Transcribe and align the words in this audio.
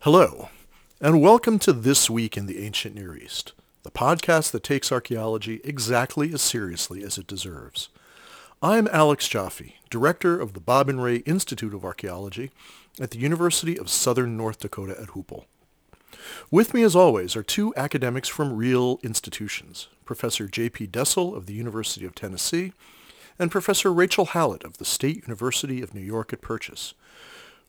Hello, 0.00 0.48
and 1.02 1.20
welcome 1.20 1.58
to 1.58 1.74
This 1.74 2.08
Week 2.08 2.38
in 2.38 2.46
the 2.46 2.64
Ancient 2.64 2.94
Near 2.94 3.14
East, 3.14 3.52
the 3.82 3.90
podcast 3.90 4.50
that 4.50 4.62
takes 4.62 4.90
archaeology 4.90 5.60
exactly 5.62 6.32
as 6.32 6.42
seriously 6.42 7.02
as 7.04 7.16
it 7.16 7.26
deserves. 7.26 7.88
I'm 8.60 8.88
Alex 8.88 9.28
Joffe, 9.28 9.74
director 9.88 10.40
of 10.40 10.52
the 10.52 10.60
Bob 10.60 10.88
and 10.88 11.02
Ray 11.02 11.18
Institute 11.18 11.72
of 11.72 11.84
Archaeology 11.84 12.50
at 13.00 13.12
the 13.12 13.18
University 13.18 13.78
of 13.78 13.88
Southern 13.88 14.36
North 14.36 14.58
Dakota 14.58 15.00
at 15.00 15.10
Hoople. 15.10 15.44
With 16.50 16.74
me, 16.74 16.82
as 16.82 16.96
always, 16.96 17.36
are 17.36 17.42
two 17.44 17.72
academics 17.76 18.28
from 18.28 18.56
real 18.56 18.98
institutions, 19.04 19.88
Professor 20.04 20.48
J.P. 20.48 20.88
Dessel 20.88 21.36
of 21.36 21.46
the 21.46 21.54
University 21.54 22.04
of 22.04 22.14
Tennessee 22.14 22.72
and 23.38 23.50
Professor 23.50 23.92
Rachel 23.92 24.26
Hallote 24.26 24.64
of 24.64 24.78
the 24.78 24.84
State 24.84 25.22
University 25.22 25.80
of 25.80 25.94
New 25.94 26.00
York 26.00 26.32
at 26.32 26.40
Purchase, 26.40 26.94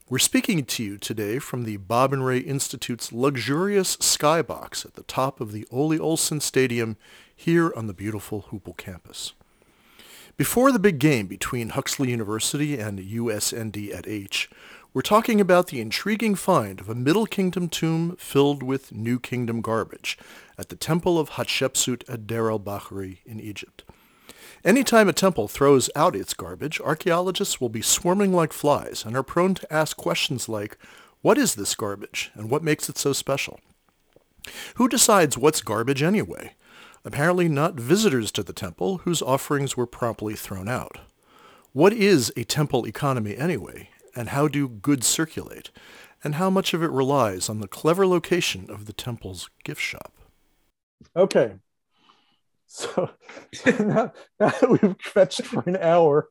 we're 0.09 0.17
speaking 0.17 0.65
to 0.65 0.83
you 0.83 0.97
today 0.97 1.37
from 1.37 1.65
the 1.65 1.77
Bob 1.77 2.11
and 2.11 2.25
Ray 2.25 2.39
Institute's 2.39 3.13
luxurious 3.13 3.95
skybox 3.97 4.83
at 4.83 4.95
the 4.95 5.03
top 5.03 5.39
of 5.39 5.51
the 5.51 5.67
Ole 5.71 6.01
Olson 6.01 6.39
Stadium 6.39 6.97
here 7.35 7.71
on 7.75 7.85
the 7.85 7.93
beautiful 7.93 8.47
Hoople 8.49 8.75
campus. 8.75 9.33
Before 10.35 10.71
the 10.71 10.79
big 10.79 10.97
game 10.97 11.27
between 11.27 11.69
Huxley 11.69 12.09
University 12.09 12.79
and 12.79 12.97
USND 12.97 13.93
at 13.93 14.07
H, 14.07 14.49
we're 14.95 15.03
talking 15.03 15.39
about 15.39 15.67
the 15.67 15.79
intriguing 15.79 16.33
find 16.33 16.79
of 16.79 16.89
a 16.89 16.95
Middle 16.95 17.27
Kingdom 17.27 17.69
tomb 17.69 18.15
filled 18.15 18.63
with 18.63 18.91
New 18.91 19.19
Kingdom 19.19 19.61
garbage 19.61 20.17
at 20.57 20.69
the 20.69 20.75
Temple 20.75 21.19
of 21.19 21.31
Hatshepsut 21.31 22.09
at 22.09 22.25
Deir 22.25 22.49
el-Bahari 22.49 23.21
in 23.27 23.39
Egypt. 23.39 23.83
Anytime 24.65 25.07
a 25.07 25.13
temple 25.13 25.47
throws 25.47 25.89
out 25.95 26.15
its 26.15 26.33
garbage, 26.33 26.81
archaeologists 26.81 27.61
will 27.61 27.69
be 27.69 27.81
swarming 27.81 28.33
like 28.33 28.51
flies 28.51 29.05
and 29.05 29.15
are 29.15 29.23
prone 29.23 29.53
to 29.55 29.73
ask 29.73 29.95
questions 29.95 30.49
like, 30.49 30.77
what 31.21 31.37
is 31.37 31.55
this 31.55 31.75
garbage 31.75 32.31
and 32.33 32.49
what 32.49 32.63
makes 32.63 32.89
it 32.89 32.97
so 32.97 33.13
special? 33.13 33.59
Who 34.75 34.87
decides 34.87 35.37
what's 35.37 35.61
garbage 35.61 36.03
anyway? 36.03 36.55
Apparently 37.05 37.47
not 37.47 37.75
visitors 37.75 38.31
to 38.33 38.43
the 38.43 38.53
temple 38.53 38.99
whose 38.99 39.21
offerings 39.21 39.77
were 39.77 39.87
promptly 39.87 40.35
thrown 40.35 40.67
out. 40.67 40.99
What 41.71 41.93
is 41.93 42.33
a 42.35 42.43
temple 42.43 42.85
economy 42.85 43.37
anyway, 43.37 43.89
and 44.15 44.29
how 44.29 44.47
do 44.47 44.67
goods 44.67 45.07
circulate, 45.07 45.71
and 46.23 46.35
how 46.35 46.49
much 46.49 46.73
of 46.73 46.83
it 46.83 46.91
relies 46.91 47.47
on 47.47 47.61
the 47.61 47.67
clever 47.67 48.05
location 48.05 48.69
of 48.69 48.85
the 48.85 48.93
temple's 48.93 49.49
gift 49.63 49.81
shop? 49.81 50.11
Okay, 51.15 51.53
so 52.71 53.09
now, 53.65 54.13
now, 54.39 54.49
that 54.49 54.69
we've 54.69 54.95
fetched 55.01 55.43
for 55.43 55.63
an 55.65 55.75
hour 55.77 56.29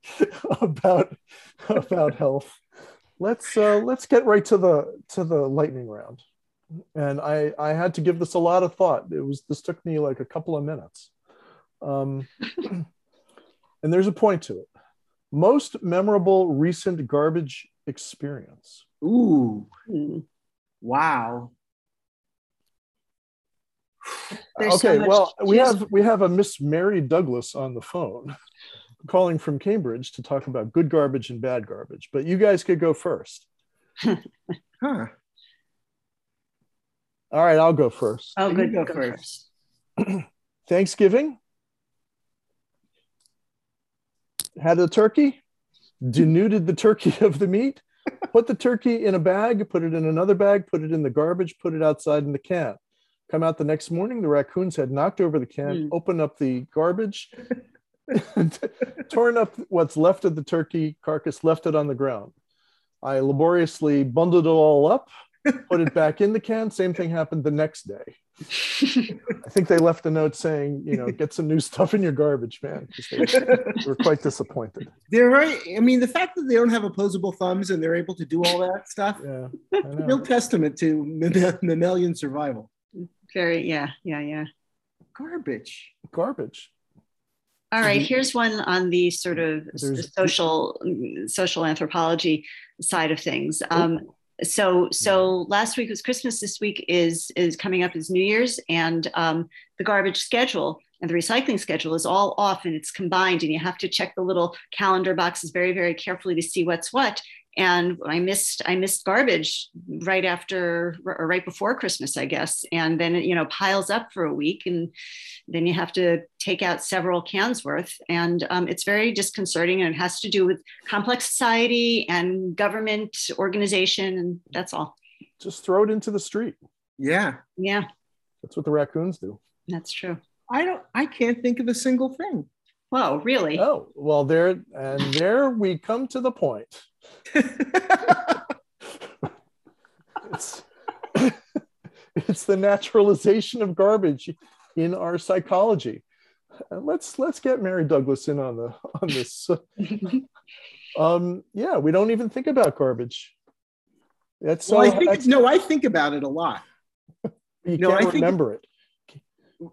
about 0.61 1.15
about 1.69 2.15
health, 2.15 2.61
let's 3.19 3.57
uh, 3.57 3.79
let's 3.79 4.07
get 4.07 4.25
right 4.25 4.45
to 4.45 4.57
the 4.57 5.01
to 5.11 5.25
the 5.25 5.49
lightning 5.49 5.89
round. 5.89 6.23
And 6.95 7.21
I 7.21 7.53
I 7.59 7.71
had 7.71 7.95
to 7.95 8.01
give 8.01 8.21
this 8.21 8.35
a 8.35 8.39
lot 8.39 8.63
of 8.63 8.77
thought. 8.77 9.07
It 9.11 9.21
was 9.21 9.43
this 9.49 9.63
took 9.63 9.85
me 9.85 9.99
like 9.99 10.21
a 10.21 10.25
couple 10.25 10.57
of 10.57 10.63
minutes. 10.63 11.11
Um, 11.83 12.29
and 13.83 13.93
there's 13.93 14.07
a 14.07 14.13
point 14.13 14.43
to 14.45 14.61
it. 14.61 14.69
Most 15.33 15.83
memorable 15.83 16.55
recent 16.55 17.05
garbage 17.09 17.67
experience. 17.89 18.87
Ooh. 19.03 19.67
Wow. 20.81 21.51
There's 24.59 24.75
okay, 24.75 24.99
so 24.99 25.07
well, 25.07 25.35
we 25.45 25.59
have 25.59 25.87
we 25.91 26.03
have 26.03 26.23
a 26.23 26.29
Miss 26.29 26.61
Mary 26.61 27.01
Douglas 27.01 27.55
on 27.55 27.75
the 27.75 27.81
phone 27.81 28.37
calling 29.07 29.39
from 29.39 29.59
Cambridge 29.59 30.13
to 30.13 30.23
talk 30.23 30.47
about 30.47 30.73
good 30.73 30.89
garbage 30.89 31.31
and 31.31 31.41
bad 31.41 31.67
garbage. 31.67 32.11
But 32.13 32.25
you 32.25 32.37
guys 32.37 32.65
could 32.65 32.81
go 32.81 32.93
first. 32.93 33.47
huh. 34.03 35.07
All 37.31 37.45
right, 37.45 37.59
I'll 37.59 37.73
go 37.73 37.91
first. 37.91 38.33
Oh, 38.37 38.53
good. 38.53 38.73
Go, 38.73 38.85
go 38.85 38.95
first. 38.95 39.51
first. 39.99 40.09
Thanksgiving. 40.69 41.39
Had 44.61 44.79
a 44.79 44.89
turkey, 44.89 45.43
denuded 46.03 46.67
the 46.67 46.75
turkey 46.75 47.15
of 47.25 47.39
the 47.39 47.47
meat, 47.47 47.81
put 48.33 48.47
the 48.47 48.55
turkey 48.55 49.05
in 49.05 49.15
a 49.15 49.19
bag, 49.19 49.69
put 49.71 49.83
it 49.83 49.95
in 49.95 50.05
another 50.07 50.35
bag, 50.35 50.67
put 50.67 50.83
it 50.83 50.91
in 50.91 51.03
the 51.03 51.11
garbage, 51.11 51.57
put 51.61 51.75
it 51.75 51.83
outside 51.83 52.25
in 52.25 52.33
the 52.33 52.39
can. 52.39 52.77
Come 53.31 53.43
out 53.43 53.59
the 53.59 53.65
next 53.65 53.91
morning, 53.91 54.23
the 54.23 54.29
raccoons 54.29 54.77
had 54.77 54.91
knocked 54.91 55.21
over 55.21 55.39
the 55.39 55.47
can, 55.47 55.75
mm. 55.75 55.89
opened 55.93 56.21
up 56.21 56.39
the 56.39 56.61
garbage, 56.75 57.31
torn 59.11 59.37
up 59.37 59.55
what's 59.69 59.97
left 59.97 60.25
of 60.25 60.35
the 60.35 60.43
turkey 60.43 60.97
carcass, 61.03 61.45
left 61.45 61.67
it 61.67 61.75
on 61.75 61.89
the 61.89 61.95
ground. 61.95 62.33
I 63.03 63.21
laboriously 63.21 64.03
bundled 64.03 64.47
it 64.47 64.51
all 64.51 64.91
up, 64.91 65.09
put 65.69 65.81
it 65.81 65.95
back 65.95 66.21
in 66.21 66.33
the 66.33 66.41
can. 66.41 66.71
Same 66.71 66.95
thing 66.95 67.11
happened 67.11 67.45
the 67.45 67.51
next 67.51 67.83
day. 67.83 68.17
I 68.41 69.51
think 69.51 69.69
they 69.69 69.79
left 69.79 70.07
a 70.07 70.11
note 70.11 70.37
saying, 70.37 70.85
you 70.87 70.97
know, 70.97 71.11
get 71.11 71.33
some 71.33 71.49
new 71.49 71.61
stuff 71.61 71.93
in 71.93 72.03
your 72.03 72.13
garbage, 72.13 72.61
man. 72.63 72.89
They 73.11 73.27
were 73.87 73.97
quite 73.97 74.23
disappointed. 74.23 74.89
They're 75.11 75.31
right. 75.31 75.61
I 75.77 75.81
mean, 75.81 76.01
the 76.01 76.09
fact 76.09 76.37
that 76.37 76.45
they 76.49 76.55
don't 76.55 76.71
have 76.71 76.85
opposable 76.85 77.33
thumbs 77.33 77.71
and 77.71 77.83
they're 77.83 77.97
able 77.97 78.15
to 78.15 78.25
do 78.25 78.43
all 78.45 78.59
that 78.61 78.89
stuff, 78.89 79.21
yeah, 79.25 79.49
real 79.73 80.21
testament 80.21 80.79
to 80.79 81.05
mammalian 81.63 82.15
survival. 82.15 82.71
Very, 83.35 83.69
yeah, 83.69 83.89
yeah, 84.05 84.21
yeah. 84.21 84.45
Garbage. 85.15 85.93
Garbage. 86.13 86.71
All 87.71 87.81
right, 87.81 88.01
here's 88.01 88.35
one 88.35 88.61
on 88.61 88.89
the 88.89 89.11
sort 89.11 89.39
of 89.39 89.69
There's, 89.75 90.11
social 90.15 90.81
social 91.27 91.67
anthropology 91.67 92.47
side 92.81 93.11
of 93.11 93.21
things. 93.21 93.63
Um, 93.71 94.01
so 94.43 94.89
so 94.91 95.45
last 95.49 95.77
week 95.77 95.91
was 95.91 96.01
Christmas. 96.01 96.41
This 96.41 96.61
week 96.61 96.85
is 96.89 97.31
is 97.37 97.57
coming 97.57 97.83
up 97.83 97.95
as 97.95 98.09
New 98.09 98.23
Year's, 98.23 98.59
and 98.71 99.11
um, 99.13 99.51
the 99.77 99.85
garbage 99.85 100.17
schedule 100.17 100.81
and 101.03 101.11
the 101.11 101.15
recycling 101.15 101.61
schedule 101.61 101.95
is 101.95 102.07
all 102.07 102.35
off 102.39 102.65
and 102.65 102.75
it's 102.75 102.91
combined, 102.91 103.43
and 103.43 103.53
you 103.53 103.59
have 103.59 103.79
to 103.79 103.89
check 103.89 104.15
the 104.15 104.23
little 104.23 104.57
calendar 104.73 105.15
boxes 105.15 105.51
very 105.51 105.73
very 105.73 105.93
carefully 105.93 106.35
to 106.37 106.43
see 106.43 106.65
what's 106.65 106.91
what 106.91 107.21
and 107.59 107.99
I 108.07 108.21
missed 108.21 108.63
I 108.65 108.77
missed 108.77 109.05
garbage 109.05 109.69
right 109.89 110.25
after 110.25 110.97
or 111.05 111.27
right 111.27 111.45
before 111.45 111.77
Christmas, 111.77 112.17
I 112.17 112.25
guess, 112.25 112.65
and 112.71 112.99
then 112.99 113.17
it 113.17 113.25
you 113.25 113.35
know 113.35 113.47
piles 113.47 113.91
up 113.91 114.13
for 114.15 114.25
a 114.25 114.33
week, 114.33 114.63
and 114.65 114.95
then 115.49 115.67
you 115.67 115.75
have 115.75 115.93
to 115.95 116.23
take 116.39 116.63
out 116.63 116.83
several 116.83 117.21
cans 117.21 117.65
worth, 117.65 117.93
and 118.09 118.47
um, 118.49 118.69
it's 118.69 118.85
very 118.85 119.13
disconcerting, 119.13 119.83
and 119.83 119.95
it 119.95 119.99
has 119.99 120.21
to 120.21 120.31
do 120.31 120.47
with 120.47 120.63
complex 120.87 121.27
society 121.27 122.09
and 122.09 122.57
government 122.57 123.17
organization, 123.39 124.17
and 124.17 124.41
that's 124.53 124.73
all. 124.73 124.95
Just 125.43 125.65
throw 125.65 125.83
it 125.83 125.91
into 125.91 126.13
the 126.13 126.21
street. 126.21 126.55
Yeah, 126.97 127.35
yeah, 127.57 127.85
that's 128.43 128.57
what 128.57 128.65
the 128.65 128.71
raccoons 128.71 129.19
do. 129.19 129.41
That's 129.67 129.93
true. 129.93 130.19
I 130.51 130.65
don't. 130.65 130.83
I 130.95 131.07
can't 131.07 131.43
think 131.43 131.59
of 131.59 131.67
a 131.67 131.75
single 131.75 132.11
thing. 132.15 132.49
Whoa, 132.91 133.17
really? 133.17 133.59
Oh, 133.59 133.89
well, 133.95 134.25
there 134.25 134.63
and 134.75 135.15
there 135.15 135.51
we 135.51 135.77
come 135.77 136.07
to 136.09 136.21
the 136.21 136.33
point 136.33 136.69
it's, 140.33 140.63
it's 142.15 142.45
the 142.45 142.57
naturalization 142.57 143.63
of 143.63 143.75
garbage 143.75 144.31
in 144.77 144.95
our 144.95 145.19
psychology. 145.19 146.03
let's 146.71 147.19
let's 147.19 147.41
get 147.41 147.63
Mary 147.63 147.85
Douglas 147.85 148.29
in 148.29 148.39
on 148.39 148.57
the 148.57 148.75
on 149.03 149.09
this. 149.09 149.51
um, 150.99 151.45
yeah, 151.55 151.79
we 151.79 151.93
don't 151.93 152.11
even 152.11 152.29
think 152.29 152.47
about 152.47 152.77
garbage. 152.77 153.35
That's 154.41 154.67
so. 154.67 154.79
Well, 154.79 154.93
I 154.93 154.99
think 154.99 155.27
no, 155.27 155.47
I 155.47 155.59
think 155.59 155.85
about 155.85 156.13
it 156.13 156.23
a 156.23 156.29
lot. 156.29 156.63
You 157.65 157.77
no, 157.77 157.91
can't 157.91 158.07
I 158.07 158.11
remember 158.11 158.55
it. 158.55 158.67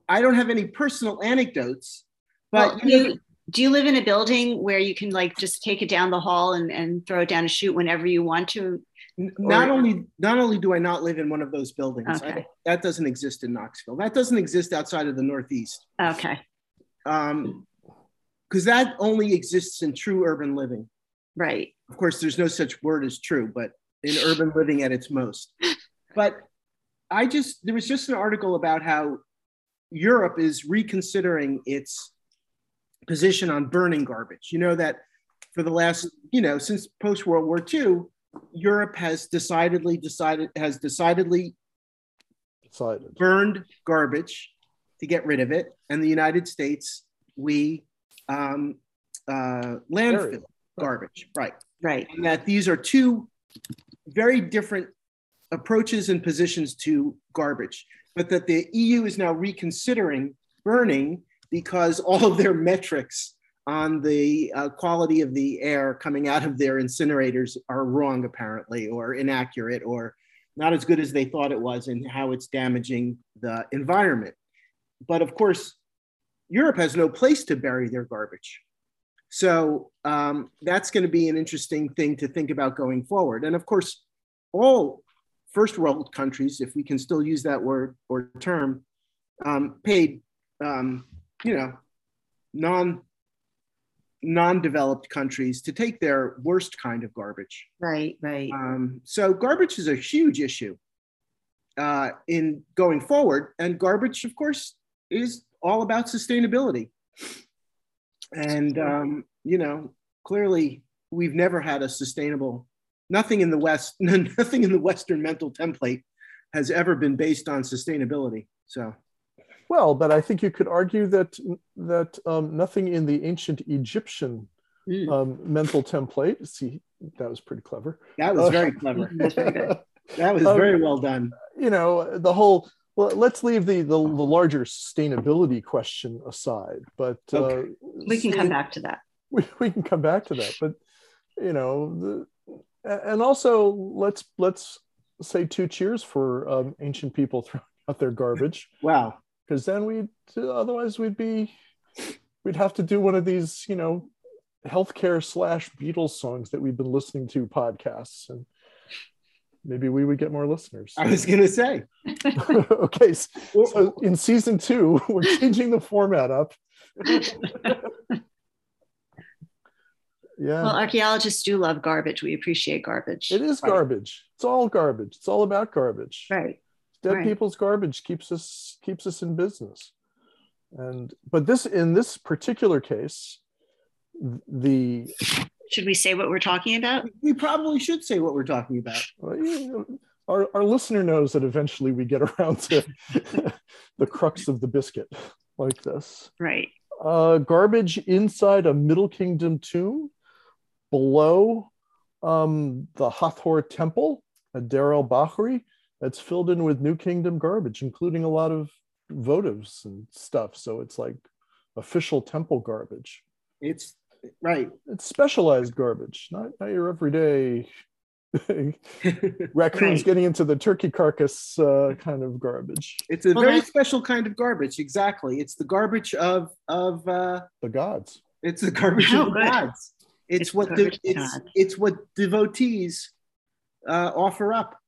I 0.09 0.21
don't 0.21 0.33
have 0.33 0.49
any 0.49 0.65
personal 0.65 1.21
anecdotes, 1.23 2.03
but 2.51 2.75
well, 2.75 2.91
you, 2.91 3.19
do 3.49 3.61
you 3.61 3.69
live 3.69 3.85
in 3.85 3.95
a 3.95 4.03
building 4.03 4.61
where 4.61 4.79
you 4.79 4.95
can 4.95 5.11
like 5.11 5.37
just 5.37 5.61
take 5.61 5.81
it 5.81 5.89
down 5.89 6.09
the 6.09 6.19
hall 6.19 6.53
and, 6.53 6.71
and 6.71 7.05
throw 7.05 7.21
it 7.21 7.29
down 7.29 7.45
a 7.45 7.47
chute 7.47 7.75
whenever 7.75 8.05
you 8.05 8.23
want 8.23 8.49
to? 8.49 8.81
Not 9.17 9.69
or, 9.69 9.73
only 9.73 10.03
not 10.19 10.39
only 10.39 10.57
do 10.57 10.73
i 10.73 10.79
not 10.79 11.01
live 11.01 11.19
in 11.19 11.29
one 11.29 11.41
of 11.41 11.49
those 11.51 11.71
buildings 11.71 12.21
okay. 12.21 12.45
that 12.65 12.81
doesn't 12.81 13.05
exist 13.05 13.43
in 13.43 13.53
knoxville. 13.53 13.95
That 13.95 14.13
doesn't 14.13 14.37
exist 14.37 14.73
outside 14.73 15.07
of 15.07 15.15
the 15.15 15.23
northeast. 15.23 15.85
Okay. 16.01 16.39
Um 17.05 17.65
because 18.49 18.65
that 18.65 18.95
only 18.99 19.33
exists 19.33 19.81
in 19.81 19.93
true 19.93 20.25
urban 20.25 20.55
living. 20.55 20.89
Right. 21.35 21.69
Of 21.89 21.97
course 21.97 22.19
there's 22.19 22.37
no 22.37 22.47
such 22.47 22.81
word 22.83 23.05
as 23.05 23.19
true 23.19 23.51
but 23.53 23.71
in 24.03 24.17
urban 24.25 24.51
living 24.55 24.83
at 24.83 24.91
its 24.91 25.09
most. 25.09 25.53
But 26.15 26.37
i 27.11 27.27
just 27.27 27.63
there 27.65 27.75
was 27.75 27.87
just 27.87 28.09
an 28.09 28.15
article 28.15 28.55
about 28.55 28.81
how 28.81 29.17
europe 29.91 30.39
is 30.39 30.65
reconsidering 30.65 31.61
its 31.65 32.11
position 33.07 33.49
on 33.49 33.65
burning 33.65 34.03
garbage. 34.03 34.49
You 34.51 34.59
know 34.59 34.75
that 34.75 34.97
for 35.53 35.63
the 35.63 35.71
last, 35.71 36.09
you 36.31 36.41
know, 36.41 36.57
since 36.57 36.87
post 37.01 37.25
World 37.25 37.45
War 37.45 37.63
II, 37.73 38.01
Europe 38.53 38.95
has 38.95 39.27
decidedly 39.27 39.97
decided 39.97 40.49
has 40.55 40.77
decidedly 40.77 41.55
decided 42.63 43.15
burned 43.15 43.63
garbage 43.85 44.51
to 44.99 45.07
get 45.07 45.25
rid 45.25 45.39
of 45.39 45.51
it, 45.51 45.67
and 45.89 46.03
the 46.03 46.09
United 46.09 46.47
States 46.47 47.03
we 47.35 47.83
um, 48.29 48.75
uh, 49.27 49.75
landfill 49.91 50.43
garbage, 50.79 51.29
right? 51.35 51.53
Right. 51.81 52.07
And 52.15 52.25
that 52.25 52.45
these 52.45 52.67
are 52.67 52.77
two 52.77 53.29
very 54.07 54.41
different 54.41 54.87
approaches 55.51 56.09
and 56.09 56.23
positions 56.23 56.75
to 56.75 57.15
garbage, 57.33 57.85
but 58.15 58.29
that 58.29 58.47
the 58.47 58.67
EU 58.73 59.05
is 59.05 59.17
now 59.17 59.31
reconsidering 59.31 60.35
burning 60.63 61.21
because 61.55 62.01
all 62.01 62.25
of 62.25 62.37
their 62.37 62.53
metrics 62.53 63.35
on 63.65 64.01
the 64.01 64.51
uh, 64.53 64.67
quality 64.67 65.21
of 65.21 65.33
the 65.33 65.61
air 65.61 65.93
coming 65.93 66.27
out 66.27 66.43
of 66.43 66.57
their 66.57 66.81
incinerators 66.81 67.55
are 67.69 67.85
wrong, 67.85 68.25
apparently, 68.25 68.89
or 68.89 69.13
inaccurate, 69.13 69.81
or 69.85 70.13
not 70.57 70.73
as 70.73 70.83
good 70.83 70.99
as 70.99 71.13
they 71.13 71.23
thought 71.23 71.53
it 71.53 71.61
was, 71.69 71.87
and 71.87 72.05
how 72.05 72.33
it's 72.33 72.47
damaging 72.47 73.17
the 73.41 73.65
environment. 73.71 74.35
But 75.07 75.21
of 75.21 75.33
course, 75.33 75.75
Europe 76.49 76.75
has 76.75 76.97
no 76.97 77.07
place 77.07 77.45
to 77.45 77.55
bury 77.55 77.87
their 77.87 78.03
garbage. 78.03 78.59
So 79.29 79.91
um, 80.03 80.51
that's 80.61 80.91
going 80.91 81.03
to 81.03 81.09
be 81.09 81.29
an 81.29 81.37
interesting 81.37 81.87
thing 81.87 82.17
to 82.17 82.27
think 82.27 82.49
about 82.51 82.75
going 82.75 83.05
forward. 83.05 83.45
And 83.45 83.55
of 83.55 83.65
course, 83.65 84.03
all 84.51 85.03
first 85.53 85.77
world 85.77 86.13
countries, 86.13 86.59
if 86.59 86.75
we 86.75 86.83
can 86.83 86.99
still 86.99 87.23
use 87.23 87.43
that 87.43 87.63
word 87.63 87.95
or 88.09 88.29
term, 88.41 88.83
um, 89.45 89.75
paid, 89.85 90.19
um, 90.61 91.05
you 91.45 91.55
know, 91.55 91.73
non 92.53 93.01
non-developed 94.21 95.07
countries 95.09 95.61
to 95.61 95.71
take 95.71 95.99
their 95.99 96.35
worst 96.41 96.81
kind 96.81 97.03
of 97.03 97.13
garbage. 97.13 97.67
Right, 97.79 98.17
right. 98.21 98.49
Um, 98.51 99.01
so 99.03 99.33
garbage 99.33 99.77
is 99.77 99.87
a 99.87 99.95
huge 99.95 100.39
issue 100.41 100.77
uh, 101.77 102.11
in 102.27 102.63
going 102.73 103.01
forward, 103.01 103.53
and 103.59 103.77
garbage, 103.79 104.23
of 104.23 104.35
course, 104.35 104.75
is 105.11 105.45
all 105.61 105.83
about 105.83 106.07
sustainability. 106.07 106.89
And 108.33 108.77
um, 108.79 109.25
you 109.43 109.57
know, 109.57 109.93
clearly, 110.23 110.83
we've 111.11 111.35
never 111.35 111.61
had 111.61 111.83
a 111.83 111.89
sustainable. 111.89 112.67
Nothing 113.09 113.41
in 113.41 113.51
the 113.51 113.57
West, 113.57 113.95
nothing 113.99 114.63
in 114.63 114.71
the 114.71 114.79
Western 114.79 115.21
mental 115.21 115.51
template 115.51 116.03
has 116.53 116.71
ever 116.71 116.95
been 116.95 117.15
based 117.15 117.47
on 117.49 117.61
sustainability. 117.61 118.47
So 118.65 118.95
well, 119.75 119.93
but 119.93 120.11
I 120.11 120.21
think 120.21 120.41
you 120.41 120.51
could 120.51 120.67
argue 120.67 121.05
that 121.07 121.37
that 121.75 122.17
um, 122.25 122.55
nothing 122.55 122.87
in 122.87 123.05
the 123.05 123.25
ancient 123.25 123.61
Egyptian 123.67 124.47
mm. 124.87 125.11
um, 125.11 125.37
mental 125.43 125.83
template. 125.83 126.47
See, 126.47 126.81
that 127.17 127.29
was 127.29 127.41
pretty 127.41 127.61
clever. 127.61 127.99
That 128.17 128.35
was 128.35 128.49
very 128.51 128.69
uh, 128.69 128.79
clever. 128.79 129.11
that 130.17 130.33
was 130.33 130.45
um, 130.45 130.57
very 130.57 130.81
well 130.81 130.97
done. 130.97 131.31
You 131.59 131.69
know, 131.69 132.17
the 132.17 132.33
whole. 132.33 132.69
Well, 132.95 133.09
let's 133.09 133.43
leave 133.43 133.65
the, 133.65 133.81
the, 133.81 134.01
the 134.01 134.27
larger 134.37 134.63
sustainability 134.63 135.61
question 135.61 136.21
aside, 136.25 136.79
but 136.95 137.19
uh, 137.33 137.37
okay. 137.39 137.69
uh, 137.69 137.89
we 138.07 138.21
can 138.21 138.31
come 138.31 138.47
back 138.47 138.71
to 138.71 138.79
that. 138.81 138.99
We, 139.29 139.43
we 139.59 139.69
can 139.69 139.83
come 139.83 140.01
back 140.01 140.27
to 140.27 140.35
that, 140.35 140.53
but 140.61 140.75
you 141.37 141.51
know, 141.51 142.25
the, 142.85 143.01
and 143.03 143.21
also 143.21 143.67
let's 143.67 144.23
let's 144.37 144.79
say 145.21 145.43
two 145.43 145.67
cheers 145.67 146.03
for 146.03 146.47
um, 146.47 146.75
ancient 146.79 147.13
people 147.13 147.41
throwing 147.47 147.65
out 147.89 147.99
their 147.99 148.11
garbage. 148.11 148.69
Wow 148.81 149.15
because 149.47 149.65
then 149.65 149.85
we'd 149.85 150.09
otherwise 150.37 150.97
we'd 150.97 151.17
be 151.17 151.53
we'd 152.43 152.55
have 152.55 152.73
to 152.73 152.83
do 152.83 152.99
one 152.99 153.15
of 153.15 153.25
these 153.25 153.65
you 153.67 153.75
know 153.75 154.07
healthcare 154.67 155.23
slash 155.23 155.69
Beatles 155.79 156.11
songs 156.11 156.49
that 156.49 156.61
we've 156.61 156.77
been 156.77 156.91
listening 156.91 157.27
to 157.29 157.45
podcasts 157.45 158.29
and 158.29 158.45
maybe 159.63 159.89
we 159.89 160.03
would 160.03 160.17
get 160.17 160.31
more 160.31 160.47
listeners. 160.47 160.93
I 160.97 161.07
was 161.07 161.25
gonna 161.25 161.47
say. 161.47 161.83
okay, 162.71 163.13
so 163.13 163.93
in 164.01 164.15
season 164.15 164.57
two, 164.57 164.99
we're 165.09 165.23
changing 165.23 165.71
the 165.71 165.79
format 165.79 166.31
up. 166.31 166.53
yeah. 167.05 167.75
Well, 170.37 170.75
archaeologists 170.75 171.43
do 171.43 171.57
love 171.57 171.81
garbage. 171.81 172.23
We 172.23 172.33
appreciate 172.33 172.83
garbage. 172.83 173.31
It 173.31 173.41
is 173.41 173.59
garbage. 173.59 174.23
Right. 174.23 174.35
It's 174.35 174.43
all 174.43 174.67
garbage. 174.67 175.15
It's 175.17 175.27
all 175.27 175.43
about 175.43 175.71
garbage. 175.71 176.27
Right 176.31 176.59
dead 177.05 177.17
right. 177.17 177.23
people's 177.27 177.55
garbage 177.55 178.03
keeps 178.03 178.31
us 178.31 178.77
keeps 178.83 179.05
us 179.05 179.21
in 179.21 179.35
business. 179.35 179.91
And 180.75 181.13
but 181.29 181.45
this 181.45 181.65
in 181.65 181.93
this 181.93 182.17
particular 182.17 182.81
case 182.81 183.39
the 184.47 185.07
should 185.71 185.85
we 185.85 185.93
say 185.93 186.15
what 186.15 186.29
we're 186.29 186.39
talking 186.39 186.75
about? 186.75 187.07
We 187.21 187.33
probably 187.33 187.79
should 187.79 188.03
say 188.03 188.19
what 188.19 188.33
we're 188.33 188.43
talking 188.43 188.79
about. 188.79 189.03
Well, 189.17 189.35
you 189.37 189.67
know, 189.67 189.85
our, 190.27 190.47
our 190.53 190.63
listener 190.63 191.03
knows 191.03 191.33
that 191.33 191.43
eventually 191.43 191.91
we 191.91 192.05
get 192.05 192.21
around 192.21 192.59
to 192.61 192.83
the 193.97 194.07
crux 194.07 194.47
of 194.47 194.61
the 194.61 194.67
biscuit 194.67 195.11
like 195.57 195.81
this. 195.81 196.29
Right. 196.39 196.69
Uh, 197.03 197.39
garbage 197.39 197.97
inside 197.97 198.67
a 198.67 198.73
middle 198.73 199.09
kingdom 199.09 199.59
tomb 199.59 200.11
below 200.91 201.71
um, 202.23 202.87
the 202.95 203.09
hathor 203.09 203.61
temple 203.61 204.23
at 204.55 204.69
Deir 204.69 204.93
el-Bahari 204.93 205.65
it's 206.01 206.19
filled 206.19 206.49
in 206.49 206.63
with 206.63 206.81
New 206.81 206.95
Kingdom 206.95 207.37
garbage, 207.37 207.81
including 207.81 208.23
a 208.23 208.29
lot 208.29 208.51
of 208.51 208.69
votives 209.11 209.85
and 209.85 210.07
stuff. 210.11 210.55
So 210.55 210.81
it's 210.81 210.97
like 210.97 211.15
official 211.77 212.21
temple 212.21 212.59
garbage. 212.59 213.23
It's 213.61 213.95
right. 214.41 214.69
It's 214.87 215.05
specialized 215.05 215.75
garbage, 215.75 216.29
not, 216.31 216.51
not 216.59 216.67
your 216.67 216.89
everyday 216.89 217.69
raccoons 219.53 219.99
right. 219.99 220.05
getting 220.05 220.25
into 220.25 220.43
the 220.43 220.55
turkey 220.55 220.89
carcass 220.89 221.57
uh, 221.57 221.95
kind 221.99 222.23
of 222.23 222.39
garbage. 222.39 222.97
It's 223.09 223.25
a 223.25 223.33
well, 223.33 223.45
very 223.45 223.61
special 223.61 224.01
kind 224.01 224.27
of 224.27 224.35
garbage. 224.35 224.79
Exactly. 224.79 225.39
It's 225.39 225.55
the 225.55 225.63
garbage 225.63 226.13
of 226.13 226.51
of 226.67 227.07
uh, 227.07 227.41
the 227.61 227.69
gods. 227.69 228.21
It's 228.43 228.61
the 228.61 228.71
garbage 228.71 229.13
oh, 229.13 229.27
of 229.27 229.33
the 229.33 229.39
gods. 229.39 229.93
It's, 230.27 230.41
it's 230.41 230.53
what 230.53 230.75
the, 230.75 230.97
it's, 231.03 231.39
it's 231.53 231.77
what 231.77 231.95
devotees 232.15 233.11
uh, 233.87 234.11
offer 234.15 234.53
up 234.53 234.79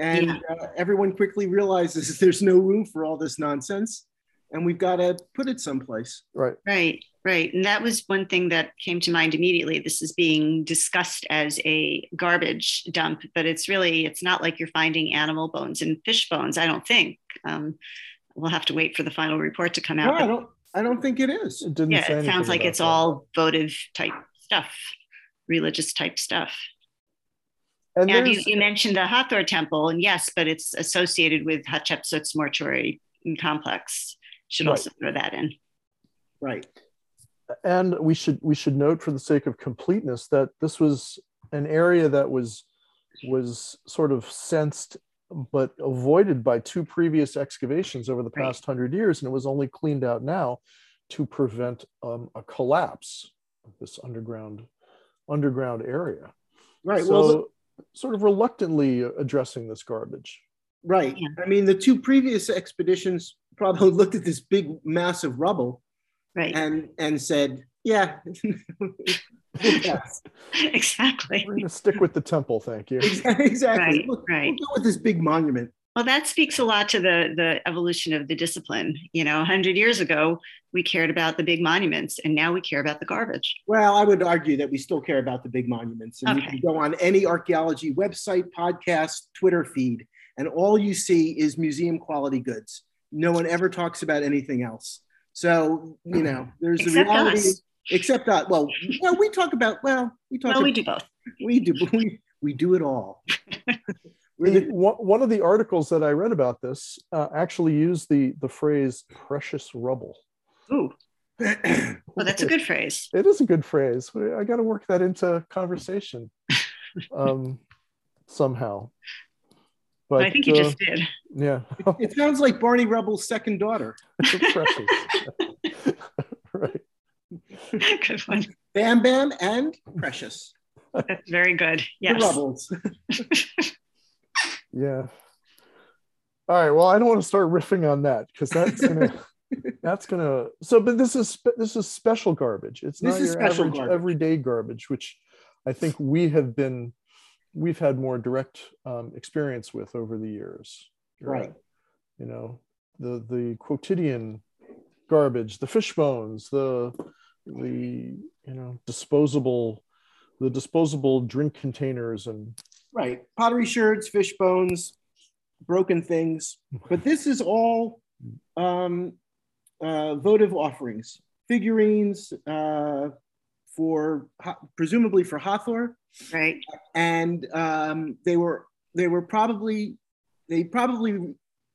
and 0.00 0.26
yeah. 0.26 0.34
uh, 0.48 0.66
everyone 0.76 1.12
quickly 1.12 1.46
realizes 1.46 2.18
there's 2.20 2.42
no 2.42 2.58
room 2.58 2.84
for 2.84 3.04
all 3.04 3.16
this 3.16 3.38
nonsense 3.38 4.06
and 4.52 4.66
we've 4.66 4.78
got 4.78 4.96
to 4.96 5.16
put 5.34 5.48
it 5.48 5.60
someplace. 5.60 6.22
Right. 6.34 6.54
Right 6.66 7.04
right. 7.24 7.52
And 7.52 7.64
that 7.64 7.82
was 7.82 8.04
one 8.06 8.26
thing 8.26 8.48
that 8.48 8.70
came 8.78 9.00
to 9.00 9.10
mind 9.10 9.34
immediately. 9.34 9.78
This 9.78 10.00
is 10.00 10.12
being 10.12 10.64
discussed 10.64 11.26
as 11.28 11.60
a 11.64 12.08
garbage 12.16 12.84
dump 12.90 13.22
but 13.34 13.46
it's 13.46 13.68
really 13.68 14.06
it's 14.06 14.22
not 14.22 14.42
like 14.42 14.58
you're 14.58 14.68
finding 14.68 15.14
animal 15.14 15.48
bones 15.48 15.82
and 15.82 15.98
fish 16.04 16.28
bones 16.28 16.58
i 16.58 16.66
don't 16.66 16.86
think. 16.86 17.18
Um, 17.44 17.76
we'll 18.34 18.50
have 18.50 18.64
to 18.66 18.74
wait 18.74 18.96
for 18.96 19.02
the 19.02 19.10
final 19.10 19.38
report 19.38 19.74
to 19.74 19.80
come 19.80 19.98
out 19.98 20.18
no, 20.18 20.24
I, 20.24 20.26
don't, 20.26 20.48
I 20.74 20.82
don't 20.82 21.02
think 21.02 21.20
it 21.20 21.30
is. 21.30 21.62
It 21.62 21.90
yeah 21.90 22.10
it 22.10 22.24
sounds 22.24 22.48
like 22.48 22.64
it's 22.64 22.78
that. 22.78 22.84
all 22.84 23.26
votive 23.34 23.76
type 23.94 24.14
stuff 24.40 24.70
religious 25.48 25.92
type 25.92 26.18
stuff 26.18 26.52
and 27.96 28.08
yeah, 28.08 28.24
you, 28.24 28.40
you, 28.46 28.56
mentioned 28.56 28.96
the 28.96 29.06
Hathor 29.06 29.42
temple, 29.42 29.88
and 29.88 30.00
yes, 30.00 30.30
but 30.34 30.46
it's 30.46 30.74
associated 30.74 31.44
with 31.44 31.64
Hatshepsut's 31.64 32.36
mortuary 32.36 33.00
complex. 33.40 34.16
Should 34.48 34.66
right. 34.66 34.72
also 34.72 34.90
throw 34.98 35.12
that 35.12 35.34
in. 35.34 35.54
Right. 36.40 36.66
And 37.64 37.98
we 37.98 38.14
should 38.14 38.38
we 38.42 38.54
should 38.54 38.76
note, 38.76 39.02
for 39.02 39.10
the 39.10 39.18
sake 39.18 39.46
of 39.46 39.58
completeness, 39.58 40.28
that 40.28 40.50
this 40.60 40.78
was 40.78 41.18
an 41.52 41.66
area 41.66 42.08
that 42.08 42.30
was 42.30 42.64
was 43.24 43.76
sort 43.86 44.12
of 44.12 44.24
sensed 44.30 44.96
but 45.52 45.72
avoided 45.78 46.42
by 46.42 46.58
two 46.58 46.84
previous 46.84 47.36
excavations 47.36 48.08
over 48.08 48.22
the 48.22 48.30
past 48.30 48.62
right. 48.62 48.66
hundred 48.74 48.92
years, 48.92 49.20
and 49.20 49.28
it 49.28 49.32
was 49.32 49.46
only 49.46 49.68
cleaned 49.68 50.04
out 50.04 50.22
now 50.22 50.58
to 51.10 51.26
prevent 51.26 51.84
um, 52.02 52.30
a 52.34 52.42
collapse 52.42 53.32
of 53.64 53.72
this 53.80 53.98
underground 54.02 54.64
underground 55.28 55.82
area. 55.82 56.32
Right. 56.84 57.04
So, 57.04 57.10
well, 57.10 57.44
sort 57.94 58.14
of 58.14 58.22
reluctantly 58.22 59.02
addressing 59.02 59.68
this 59.68 59.82
garbage. 59.82 60.40
Right. 60.84 61.14
Yeah. 61.16 61.28
I 61.44 61.48
mean, 61.48 61.64
the 61.64 61.74
two 61.74 62.00
previous 62.00 62.48
expeditions 62.48 63.36
probably 63.56 63.90
looked 63.92 64.14
at 64.14 64.24
this 64.24 64.40
big 64.40 64.68
mass 64.84 65.24
of 65.24 65.38
rubble, 65.38 65.82
right, 66.34 66.54
and 66.54 66.88
and 66.98 67.20
said, 67.20 67.64
"Yeah, 67.84 68.16
exactly. 69.60 71.44
We're 71.46 71.54
going 71.54 71.62
to 71.62 71.68
stick 71.68 72.00
with 72.00 72.14
the 72.14 72.20
temple, 72.20 72.60
thank 72.60 72.90
you." 72.90 73.00
Exactly. 73.24 73.98
Right. 73.98 74.08
Look, 74.08 74.24
right. 74.28 74.46
We'll 74.58 74.66
go 74.68 74.74
with 74.74 74.84
this 74.84 74.96
big 74.96 75.22
monument. 75.22 75.70
Well, 75.96 76.04
that 76.04 76.26
speaks 76.28 76.58
a 76.58 76.64
lot 76.64 76.88
to 76.90 77.00
the 77.00 77.34
the 77.36 77.68
evolution 77.68 78.12
of 78.12 78.28
the 78.28 78.36
discipline. 78.36 78.96
You 79.12 79.24
know, 79.24 79.44
hundred 79.44 79.76
years 79.76 80.00
ago, 80.00 80.40
we 80.72 80.82
cared 80.82 81.10
about 81.10 81.36
the 81.36 81.42
big 81.42 81.60
monuments, 81.60 82.20
and 82.24 82.34
now 82.34 82.52
we 82.52 82.60
care 82.60 82.80
about 82.80 83.00
the 83.00 83.06
garbage. 83.06 83.56
Well, 83.66 83.96
I 83.96 84.04
would 84.04 84.22
argue 84.22 84.56
that 84.58 84.70
we 84.70 84.78
still 84.78 85.00
care 85.00 85.18
about 85.18 85.42
the 85.42 85.48
big 85.48 85.68
monuments. 85.68 86.22
And 86.22 86.38
okay. 86.38 86.44
you 86.44 86.50
can 86.50 86.60
go 86.60 86.78
on 86.78 86.94
any 87.00 87.26
archaeology 87.26 87.92
website, 87.92 88.44
podcast, 88.56 89.26
Twitter 89.34 89.64
feed, 89.64 90.06
and 90.38 90.46
all 90.46 90.78
you 90.78 90.94
see 90.94 91.32
is 91.32 91.58
museum 91.58 91.98
quality 91.98 92.38
goods. 92.38 92.84
No 93.10 93.32
one 93.32 93.46
ever 93.46 93.68
talks 93.68 94.02
about 94.04 94.22
anything 94.22 94.62
else. 94.62 95.00
So 95.32 95.98
you 96.04 96.22
know, 96.22 96.48
there's 96.60 96.80
Except 96.80 96.94
the 96.94 97.12
reality. 97.12 97.38
us. 97.38 97.62
Except 97.90 98.26
that. 98.26 98.48
Well, 98.48 98.68
well, 99.00 99.16
we 99.16 99.28
talk 99.30 99.52
about. 99.54 99.82
Well, 99.82 100.16
we 100.30 100.38
talk. 100.38 100.54
Well, 100.54 100.62
we 100.62 100.70
do 100.70 100.84
both. 100.84 101.04
we 101.44 101.58
do. 101.58 101.74
We, 101.92 102.20
we 102.40 102.54
do 102.54 102.74
it 102.74 102.82
all. 102.82 103.24
We're 104.40 104.52
The, 104.52 104.60
the- 104.60 104.72
one 104.72 104.94
one 104.94 105.22
of 105.22 105.28
the 105.28 105.42
articles 105.42 105.90
that 105.90 106.02
I 106.02 106.10
read 106.12 106.32
about 106.32 106.62
this 106.62 106.98
uh, 107.12 107.28
actually 107.34 107.74
used 107.74 108.08
the 108.08 108.32
the 108.40 108.48
phrase 108.48 109.04
"precious 109.10 109.74
rubble." 109.74 110.16
Ooh, 110.72 110.94
well, 111.38 112.24
that's 112.24 112.42
a 112.42 112.46
good 112.46 112.62
phrase. 112.62 113.08
It 113.12 113.26
is 113.26 113.42
a 113.42 113.44
good 113.44 113.64
phrase. 113.66 114.10
I 114.16 114.44
got 114.44 114.56
to 114.56 114.62
work 114.62 114.86
that 114.88 115.02
into 115.02 115.44
conversation 115.50 116.30
um, 117.14 117.58
somehow. 118.28 118.88
But 120.08 120.24
I 120.24 120.30
think 120.30 120.46
you 120.46 120.54
uh, 120.54 120.56
just 120.64 120.78
did. 120.78 121.06
yeah, 121.34 121.60
it 122.00 122.16
sounds 122.16 122.40
like 122.40 122.58
Barney 122.60 122.86
Rubble's 122.86 123.28
second 123.28 123.58
daughter. 123.58 123.94
precious. 124.22 124.86
right. 126.54 126.80
good 127.70 128.20
one. 128.22 128.46
Bam 128.72 129.02
Bam 129.02 129.32
and 129.40 129.76
Precious. 129.98 130.54
That's 130.94 131.30
very 131.30 131.54
good. 131.54 131.80
The 131.80 131.84
Yes. 132.00 132.22
Rubbles. 132.22 132.72
Yeah. 134.72 135.06
All 136.48 136.56
right. 136.56 136.70
Well, 136.70 136.86
I 136.88 136.98
don't 136.98 137.08
want 137.08 137.20
to 137.22 137.26
start 137.26 137.50
riffing 137.50 137.90
on 137.90 138.02
that 138.02 138.26
because 138.32 138.50
that's 138.50 138.80
gonna 138.80 139.12
that's 139.82 140.06
gonna. 140.06 140.46
So, 140.62 140.80
but 140.80 140.98
this 140.98 141.14
is 141.16 141.38
this 141.56 141.76
is 141.76 141.86
special 141.88 142.32
garbage. 142.34 142.82
It's 142.82 143.00
This 143.00 143.14
not 143.14 143.20
is 143.20 143.26
your 143.34 143.40
special 143.46 143.64
average 143.66 143.74
garbage. 143.78 143.94
everyday 143.94 144.36
garbage, 144.36 144.90
which 144.90 145.18
I 145.66 145.72
think 145.72 145.94
we 145.98 146.28
have 146.30 146.56
been 146.56 146.92
we've 147.54 147.78
had 147.78 147.98
more 147.98 148.18
direct 148.18 148.60
um, 148.84 149.12
experience 149.14 149.72
with 149.74 149.94
over 149.94 150.18
the 150.18 150.28
years. 150.28 150.88
Right. 151.20 151.52
You 152.18 152.26
know, 152.26 152.60
the 152.98 153.24
the 153.28 153.56
quotidian 153.58 154.42
garbage, 155.08 155.58
the 155.58 155.66
fish 155.66 155.94
bones, 155.94 156.48
the 156.50 156.92
the 157.46 158.16
you 158.44 158.54
know 158.54 158.80
disposable 158.86 159.84
the 160.40 160.50
disposable 160.50 161.20
drink 161.20 161.54
containers 161.54 162.26
and 162.26 162.58
Right. 162.92 163.22
Pottery 163.36 163.66
sherds, 163.66 164.08
fish 164.08 164.34
bones, 164.38 164.94
broken 165.66 166.02
things. 166.02 166.58
But 166.88 167.04
this 167.04 167.26
is 167.26 167.40
all 167.40 168.00
um, 168.56 169.12
uh, 169.80 170.16
votive 170.16 170.54
offerings, 170.54 171.20
figurines 171.48 172.32
uh, 172.46 173.10
for 173.76 174.26
presumably 174.76 175.24
for 175.24 175.38
Hathor, 175.38 175.96
Right. 176.32 176.58
and 176.94 177.46
um, 177.54 178.16
they 178.24 178.36
were 178.36 178.66
they 178.96 179.06
were 179.06 179.22
probably 179.22 179.96
they 180.48 180.64
probably 180.64 181.34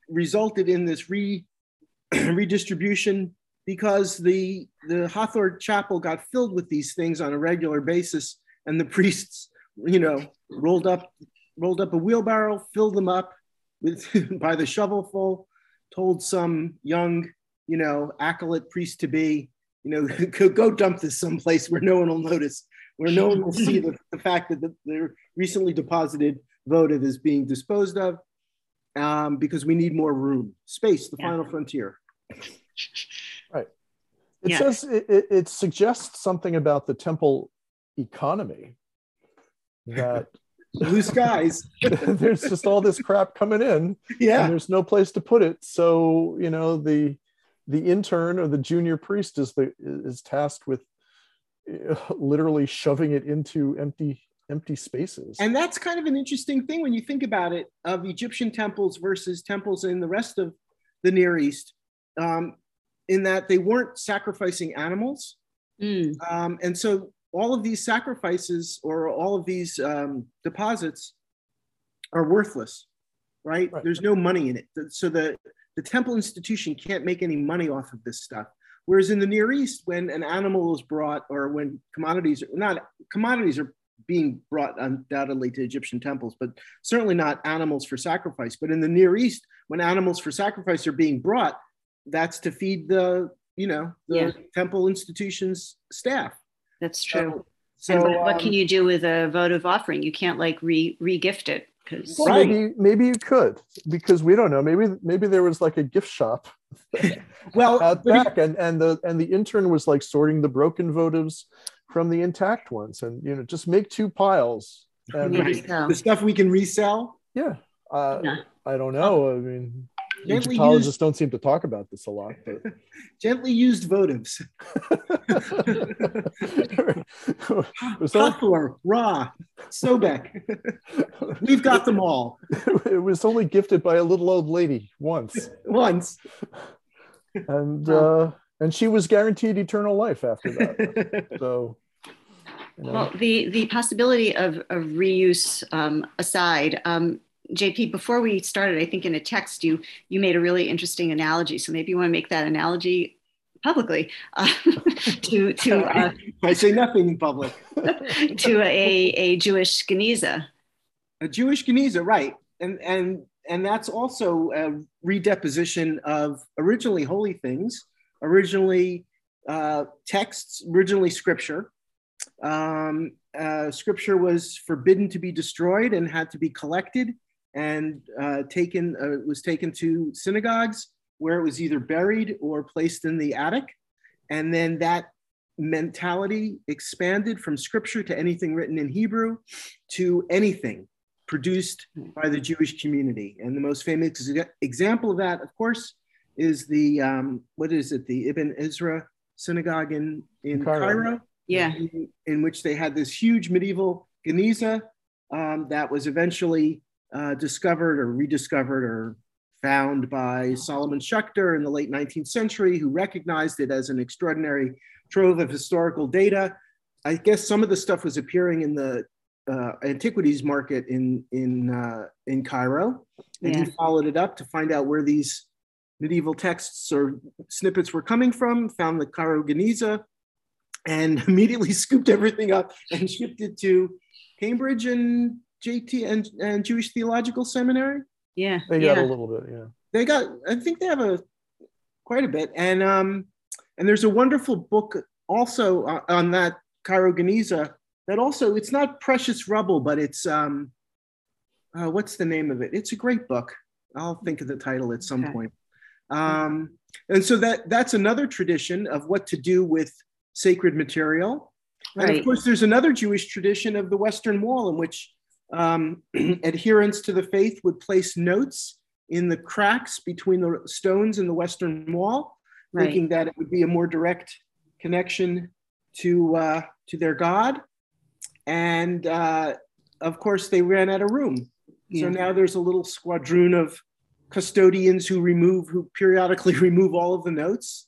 resulted 0.09 0.67
in 0.67 0.85
this 0.85 1.09
re 1.09 1.45
redistribution 2.13 3.33
because 3.65 4.17
the 4.17 4.67
the 4.89 5.07
Hathor 5.07 5.57
chapel 5.57 5.99
got 5.99 6.25
filled 6.31 6.53
with 6.53 6.67
these 6.69 6.93
things 6.93 7.21
on 7.21 7.31
a 7.33 7.37
regular 7.37 7.79
basis, 7.81 8.39
and 8.65 8.79
the 8.79 8.85
priests, 8.85 9.49
you 9.77 9.99
know, 9.99 10.25
rolled 10.49 10.87
up 10.87 11.11
rolled 11.57 11.81
up 11.81 11.93
a 11.93 11.97
wheelbarrow, 11.97 12.65
filled 12.73 12.95
them 12.95 13.07
up 13.07 13.31
with 13.81 14.05
by 14.39 14.55
the 14.55 14.65
shovelful, 14.65 15.47
told 15.93 16.21
some 16.21 16.75
young, 16.83 17.29
you 17.67 17.77
know, 17.77 18.11
acolyte 18.19 18.69
priest 18.69 18.99
to 18.99 19.07
be, 19.07 19.49
you 19.83 19.91
know, 19.91 20.07
go, 20.31 20.49
go 20.49 20.71
dump 20.71 20.99
this 20.99 21.19
someplace 21.19 21.69
where 21.69 21.81
no 21.81 21.99
one 21.99 22.09
will 22.09 22.19
notice, 22.19 22.65
where 22.97 23.11
no 23.11 23.27
one 23.27 23.41
will 23.41 23.53
see 23.53 23.79
the, 23.79 23.95
the 24.11 24.19
fact 24.19 24.49
that 24.49 24.61
the, 24.61 24.73
their 24.85 25.15
recently 25.37 25.73
deposited 25.73 26.39
votive 26.67 27.03
is 27.03 27.17
being 27.17 27.45
disposed 27.45 27.97
of, 27.97 28.17
um, 28.95 29.37
because 29.37 29.65
we 29.65 29.75
need 29.75 29.93
more 29.95 30.13
room, 30.13 30.55
space, 30.65 31.09
the 31.09 31.17
Yeah. 31.19 31.27
final 31.29 31.45
frontier. 31.45 31.97
Right. 33.53 33.67
It 34.43 34.51
Yeah. 34.51 34.57
says 34.57 34.83
it, 34.83 35.05
it, 35.09 35.25
it 35.29 35.47
suggests 35.47 36.21
something 36.21 36.55
about 36.55 36.87
the 36.87 36.93
temple 36.93 37.49
economy 37.97 38.75
that 39.87 40.27
Blue 40.73 41.01
skies, 41.01 41.63
there's 41.81 42.41
just 42.41 42.65
all 42.67 42.81
this 42.81 42.99
crap 42.99 43.33
coming 43.33 43.61
in 43.61 43.69
and 43.69 43.95
yeah, 44.19 44.47
there's 44.47 44.67
no 44.67 44.83
place 44.83 45.11
to 45.13 45.21
put 45.21 45.41
it. 45.41 45.63
So 45.63 46.37
you 46.39 46.49
know 46.49 46.77
the 46.77 47.15
the 47.67 47.79
intern 47.79 48.39
or 48.39 48.47
the 48.47 48.57
junior 48.57 48.97
priest 48.97 49.37
is 49.37 49.53
the 49.53 49.73
is 49.79 50.21
tasked 50.21 50.67
with 50.67 50.83
uh, 51.71 51.95
literally 52.17 52.65
shoving 52.65 53.11
it 53.13 53.23
into 53.23 53.77
empty 53.79 54.21
empty 54.49 54.75
spaces. 54.75 55.37
and 55.39 55.55
that's 55.55 55.77
kind 55.77 55.97
of 55.97 56.05
an 56.05 56.17
interesting 56.17 56.65
thing 56.67 56.81
when 56.81 56.93
you 56.93 57.01
think 57.01 57.23
about 57.23 57.53
it 57.53 57.67
of 57.85 58.05
Egyptian 58.05 58.51
temples 58.51 58.97
versus 58.97 59.41
temples 59.41 59.85
in 59.85 60.01
the 60.01 60.07
rest 60.07 60.37
of 60.37 60.53
the 61.03 61.11
Near 61.11 61.37
East, 61.37 61.73
um, 62.19 62.55
in 63.07 63.23
that 63.23 63.47
they 63.47 63.59
weren't 63.59 63.97
sacrificing 63.97 64.75
animals, 64.75 65.37
Mm, 65.81 66.15
um, 66.29 66.57
and 66.61 66.77
so 66.77 67.11
all 67.35 67.53
of 67.53 67.63
these 67.63 67.83
sacrifices 67.83 68.79
or 68.81 69.09
all 69.09 69.35
of 69.35 69.45
these 69.45 69.77
um, 69.79 70.25
deposits 70.43 71.13
are 72.13 72.29
worthless, 72.29 72.87
right? 73.43 73.69
Right. 73.71 73.83
There's 73.83 74.01
no 74.01 74.15
money 74.15 74.49
in 74.49 74.55
it, 74.57 74.67
so 74.89 75.09
the 75.09 75.35
the 75.75 75.81
temple 75.83 76.15
institution 76.15 76.73
can't 76.75 77.03
make 77.03 77.21
any 77.21 77.35
money 77.35 77.67
off 77.67 77.91
of 77.91 78.01
this 78.05 78.23
stuff. 78.23 78.47
Whereas 78.85 79.09
in 79.09 79.19
the 79.19 79.27
Near 79.27 79.51
East, 79.51 79.81
when 79.85 80.09
an 80.09 80.23
animal 80.23 80.73
is 80.73 80.81
brought, 80.81 81.23
or 81.29 81.49
when 81.49 81.81
commodities 81.93 82.41
not 82.53 82.77
commodities 83.11 83.59
are 83.59 83.73
being 84.07 84.39
brought 84.49 84.79
undoubtedly 84.79 85.51
to 85.51 85.63
Egyptian 85.63 85.99
temples, 85.99 86.35
but 86.39 86.51
certainly 86.83 87.15
not 87.15 87.41
animals 87.45 87.85
for 87.85 87.97
sacrifice. 87.97 88.55
But 88.55 88.71
in 88.71 88.79
the 88.79 88.87
Near 88.87 89.17
East, 89.17 89.45
when 89.67 89.81
animals 89.81 90.19
for 90.19 90.31
sacrifice 90.31 90.87
are 90.87 90.91
being 90.93 91.19
brought, 91.19 91.59
that's 92.05 92.39
to 92.39 92.51
feed 92.51 92.87
the 92.87 93.29
you 93.57 93.67
know 93.67 93.93
the 94.07 94.15
Yeah. 94.17 94.31
temple 94.53 94.87
institution's 94.87 95.75
staff. 95.91 96.33
That's 96.81 97.03
true. 97.03 97.45
So, 97.77 97.93
and 97.93 98.03
what, 98.03 98.21
what 98.23 98.33
um, 98.35 98.39
can 98.39 98.53
you 98.53 98.67
do 98.67 98.83
with 98.83 99.03
a 99.03 99.29
votive 99.29 99.65
offering? 99.65 100.01
You 100.03 100.11
can't 100.11 100.39
like 100.39 100.61
re 100.61 100.97
re-gift 100.99 101.49
it 101.49 101.67
because 101.83 102.15
Well, 102.17 102.29
Right. 102.33 102.47
maybe 102.47 102.73
maybe 102.77 103.07
you 103.07 103.13
could 103.15 103.61
because 103.89 104.23
we 104.23 104.35
don't 104.35 104.49
know. 104.51 104.61
Maybe 104.61 104.95
maybe 105.03 105.27
there 105.27 105.43
was 105.43 105.61
like 105.61 105.77
a 105.77 105.83
gift 105.83 106.09
shop 106.09 106.47
well, 107.53 107.81
out 107.81 108.03
back, 108.03 108.37
and 108.37 108.55
and 108.57 108.81
the 108.81 108.99
and 109.03 109.19
the 109.19 109.25
intern 109.25 109.69
was 109.69 109.87
like 109.87 110.01
sorting 110.01 110.41
the 110.41 110.49
broken 110.49 110.93
votives 110.93 111.43
from 111.91 112.09
the 112.09 112.21
intact 112.21 112.71
ones, 112.71 113.03
and 113.03 113.23
you 113.23 113.35
know 113.35 113.43
just 113.43 113.67
make 113.67 113.89
two 113.89 114.09
piles. 114.09 114.87
And 115.13 115.37
Right. 115.37 115.67
the 115.87 115.93
stuff 115.95 116.23
we 116.23 116.33
can 116.33 116.49
resell. 116.49 117.19
yeah, 117.35 117.55
uh, 117.91 118.21
Yeah. 118.23 118.37
I 118.65 118.77
don't 118.77 118.93
know. 118.93 119.29
I 119.29 119.35
mean, 119.35 119.87
Gently 119.94 119.94
Egyptologists 120.27 120.87
used, 120.87 120.99
don't 120.99 121.15
seem 121.15 121.29
to 121.31 121.37
talk 121.37 121.63
about 121.63 121.89
this 121.91 122.07
a 122.07 122.11
lot, 122.11 122.33
but 122.45 122.61
gently 123.21 123.51
used 123.51 123.89
votives. 123.89 124.41
it, 126.41 127.05
was 127.99 128.15
only, 128.15 128.31
Hathor, 128.31 128.75
Ra, 128.83 129.29
Sobek. 129.69 130.41
We've 131.41 131.63
got 131.63 131.85
them 131.85 131.99
all 131.99 132.39
it 132.85 133.01
was 133.01 133.25
only 133.25 133.45
gifted 133.45 133.83
by 133.83 133.95
a 133.95 134.03
little 134.03 134.29
old 134.29 134.49
lady 134.49 134.89
once, 134.99 135.49
once. 135.65 136.17
and 137.47 137.87
Wow. 137.87 138.19
uh, 138.19 138.31
and 138.59 138.73
she 138.73 138.87
was 138.87 139.07
guaranteed 139.07 139.57
eternal 139.57 139.95
life 139.95 140.23
after 140.23 140.51
that. 140.53 141.27
So, 141.39 141.77
you 142.77 142.83
know, 142.83 142.93
Well, 142.93 143.11
the 143.17 143.49
the 143.49 143.65
possibility 143.67 144.35
of, 144.35 144.57
of 144.69 144.83
reuse 144.83 145.63
um, 145.73 146.07
aside, 146.19 146.81
um, 146.85 147.19
JP, 147.53 147.91
before 147.91 148.21
we 148.21 148.39
started, 148.39 148.81
I 148.81 148.85
think 148.85 149.05
in 149.05 149.15
a 149.15 149.19
text 149.19 149.63
you 149.63 149.81
you 150.09 150.19
made 150.19 150.35
a 150.35 150.39
really 150.39 150.69
interesting 150.69 151.11
analogy. 151.11 151.57
So 151.57 151.71
maybe 151.71 151.91
you 151.91 151.97
want 151.97 152.07
to 152.07 152.11
make 152.11 152.29
that 152.29 152.47
analogy 152.47 153.17
publicly 153.63 154.11
uh, 154.37 154.47
to 155.21 155.53
to 155.53 155.83
uh, 155.85 156.11
I 156.43 156.53
say 156.53 156.71
nothing 156.71 157.09
in 157.09 157.17
public. 157.17 157.53
to 157.75 158.61
a, 158.61 159.09
a 159.25 159.37
Jewish 159.37 159.85
Geniza. 159.85 160.45
A 161.21 161.27
Jewish 161.27 161.65
Geniza, 161.65 162.05
right? 162.05 162.35
And 162.59 162.79
and 162.81 163.23
and 163.49 163.65
that's 163.65 163.89
also 163.89 164.51
a 164.51 164.81
redeposition 165.05 165.99
of 165.99 166.43
originally 166.57 167.03
holy 167.03 167.33
things, 167.33 167.85
originally 168.21 169.05
uh, 169.47 169.85
texts, 170.07 170.63
originally 170.69 171.09
scripture. 171.09 171.71
Um, 172.41 173.11
uh, 173.37 173.69
scripture 173.71 174.17
was 174.17 174.57
forbidden 174.57 175.09
to 175.09 175.19
be 175.19 175.31
destroyed 175.31 175.93
and 175.93 176.07
had 176.07 176.31
to 176.31 176.37
be 176.37 176.49
collected 176.49 177.13
and 177.55 178.01
uh, 178.21 178.43
taken 178.49 178.95
uh, 179.01 179.25
was 179.25 179.41
taken 179.41 179.71
to 179.71 180.13
synagogues 180.13 180.89
where 181.17 181.39
it 181.39 181.43
was 181.43 181.61
either 181.61 181.79
buried 181.79 182.35
or 182.41 182.63
placed 182.63 183.05
in 183.05 183.17
the 183.17 183.33
attic, 183.33 183.63
and 184.29 184.53
then 184.53 184.77
that 184.79 185.05
mentality 185.57 186.57
expanded 186.67 187.39
from 187.39 187.55
scripture 187.55 188.03
to 188.03 188.17
anything 188.17 188.53
written 188.53 188.77
in 188.77 188.89
Hebrew 188.89 189.37
to 189.91 190.25
anything 190.29 190.87
produced 191.27 191.87
by 192.21 192.27
the 192.29 192.39
Jewish 192.39 192.81
community. 192.81 193.37
And 193.39 193.55
the 193.55 193.61
most 193.61 193.83
famous 193.83 194.29
example 194.61 195.11
of 195.11 195.17
that, 195.17 195.41
of 195.41 195.49
course, 195.57 195.93
is 196.37 196.67
the 196.67 197.01
um, 197.01 197.41
what 197.55 197.71
is 197.71 197.91
it, 197.93 198.05
the 198.05 198.27
Ibn 198.27 198.55
Ezra 198.57 199.07
synagogue 199.37 199.93
in 199.93 200.23
in 200.43 200.63
Cairo. 200.63 200.85
Cairo, 200.87 201.21
Yeah. 201.47 201.73
in, 201.73 202.09
in 202.25 202.41
which 202.41 202.61
they 202.61 202.75
had 202.75 202.93
this 202.95 203.11
huge 203.21 203.49
medieval 203.49 204.07
Geniza 204.27 204.81
um, 205.31 205.67
that 205.69 205.89
was 205.89 206.05
eventually 206.07 206.81
uh, 207.13 207.35
discovered 207.35 207.99
or 207.99 208.11
rediscovered 208.11 208.83
or 208.83 209.15
found 209.61 210.09
by 210.09 210.53
Solomon 210.53 210.99
Schechter 210.99 211.55
in 211.55 211.63
the 211.63 211.69
late 211.69 211.91
19th 211.91 212.27
century, 212.27 212.77
who 212.77 212.89
recognized 212.89 213.59
it 213.59 213.71
as 213.71 213.89
an 213.89 213.99
extraordinary 213.99 214.73
trove 215.09 215.39
of 215.39 215.49
historical 215.49 216.07
data. 216.07 216.55
I 217.03 217.15
guess 217.15 217.47
some 217.47 217.63
of 217.63 217.69
the 217.69 217.75
stuff 217.75 218.03
was 218.03 218.17
appearing 218.17 218.61
in 218.61 218.75
the 218.75 219.05
uh, 219.51 219.73
antiquities 219.83 220.43
market 220.43 220.85
in 220.87 221.23
in 221.31 221.69
uh, 221.69 222.07
in 222.27 222.43
Cairo, 222.43 223.05
and 223.43 223.53
yeah. 223.53 223.65
he 223.65 223.71
followed 223.71 224.07
it 224.07 224.17
up 224.17 224.35
to 224.37 224.45
find 224.45 224.71
out 224.71 224.87
where 224.87 225.03
these 225.03 225.45
medieval 225.99 226.33
texts 226.33 226.91
or 226.91 227.19
snippets 227.49 227.93
were 227.93 228.01
coming 228.01 228.31
from. 228.31 228.69
Found 228.69 228.99
the 228.99 229.05
Cairo 229.05 229.43
Geniza, 229.43 230.03
and 230.87 231.19
immediately 231.27 231.73
scooped 231.73 232.09
everything 232.09 232.51
up 232.51 232.71
and 232.91 233.09
shipped 233.09 233.41
it 233.41 233.57
to 233.59 233.89
Cambridge 234.39 234.85
and 234.85 235.37
JT 235.63 236.07
and, 236.07 236.29
and 236.41 236.65
Jewish 236.65 236.93
Theological 236.93 237.45
Seminary. 237.45 238.01
Yeah, 238.35 238.59
they 238.69 238.79
got 238.79 238.97
yeah. 238.97 239.03
a 239.03 239.05
little 239.05 239.27
bit. 239.27 239.43
Yeah, 239.51 239.65
they 239.93 240.05
got. 240.05 240.29
I 240.47 240.55
think 240.55 240.79
they 240.79 240.87
have 240.87 241.01
a 241.01 241.21
quite 242.03 242.23
a 242.23 242.27
bit, 242.27 242.51
and 242.55 242.83
um, 242.83 243.25
and 243.77 243.87
there's 243.87 244.03
a 244.03 244.09
wonderful 244.09 244.55
book 244.55 244.97
also 245.27 245.85
on 246.09 246.31
that 246.31 246.57
Cairo 246.83 247.13
Geniza 247.13 247.73
that 248.07 248.19
also 248.19 248.55
it's 248.55 248.71
not 248.71 249.01
precious 249.01 249.47
rubble, 249.47 249.79
but 249.79 249.99
it's 249.99 250.25
um, 250.25 250.71
uh, 251.77 251.89
what's 251.89 252.15
the 252.15 252.25
name 252.25 252.51
of 252.51 252.61
it? 252.61 252.71
It's 252.73 252.91
a 252.91 252.95
great 252.95 253.27
book. 253.27 253.53
I'll 253.95 254.21
think 254.23 254.41
of 254.41 254.47
the 254.47 254.57
title 254.57 254.93
at 254.93 255.03
some 255.03 255.23
okay. 255.23 255.33
point. 255.33 255.53
Um, 256.09 256.71
and 257.09 257.23
so 257.23 257.37
that 257.37 257.69
that's 257.69 257.93
another 257.93 258.27
tradition 258.27 258.87
of 258.87 259.07
what 259.07 259.27
to 259.27 259.37
do 259.37 259.63
with 259.63 259.93
sacred 260.33 260.75
material. 260.75 261.51
Right. 261.95 262.09
And 262.09 262.17
of 262.17 262.25
course, 262.25 262.43
there's 262.43 262.63
another 262.63 262.93
Jewish 262.93 263.27
tradition 263.27 263.75
of 263.75 263.89
the 263.89 263.97
Western 263.97 264.41
Wall 264.41 264.69
in 264.69 264.77
which 264.77 265.11
um, 265.53 266.03
adherents 266.43 267.01
to 267.01 267.13
the 267.13 267.23
faith 267.23 267.59
would 267.63 267.79
place 267.79 268.17
notes 268.17 268.79
in 269.09 269.29
the 269.29 269.37
cracks 269.37 269.99
between 269.99 270.41
the 270.41 270.61
stones 270.65 271.19
in 271.19 271.27
the 271.27 271.33
Western 271.33 271.91
Wall, 271.91 272.37
right. 272.73 272.85
thinking 272.85 273.09
that 273.09 273.27
it 273.27 273.33
would 273.37 273.51
be 273.51 273.61
a 273.61 273.67
more 273.67 273.87
direct 273.87 274.35
connection 274.79 275.51
to 275.97 276.35
uh, 276.35 276.61
to 276.87 276.97
their 276.97 277.13
God. 277.13 277.61
And 278.47 279.05
uh, 279.07 279.55
of 280.01 280.19
course, 280.19 280.49
they 280.49 280.61
ran 280.61 280.89
out 280.89 281.01
of 281.01 281.11
room. 281.11 281.49
Yeah. 281.89 282.03
So 282.03 282.09
now 282.09 282.33
there's 282.33 282.55
a 282.55 282.59
little 282.59 282.83
squadron 282.83 283.53
of 283.53 283.79
custodians 284.29 285.07
who 285.07 285.21
remove, 285.21 285.67
who 285.69 285.89
periodically 285.97 286.55
remove 286.59 286.93
all 286.93 287.13
of 287.13 287.23
the 287.23 287.31
notes. 287.31 287.87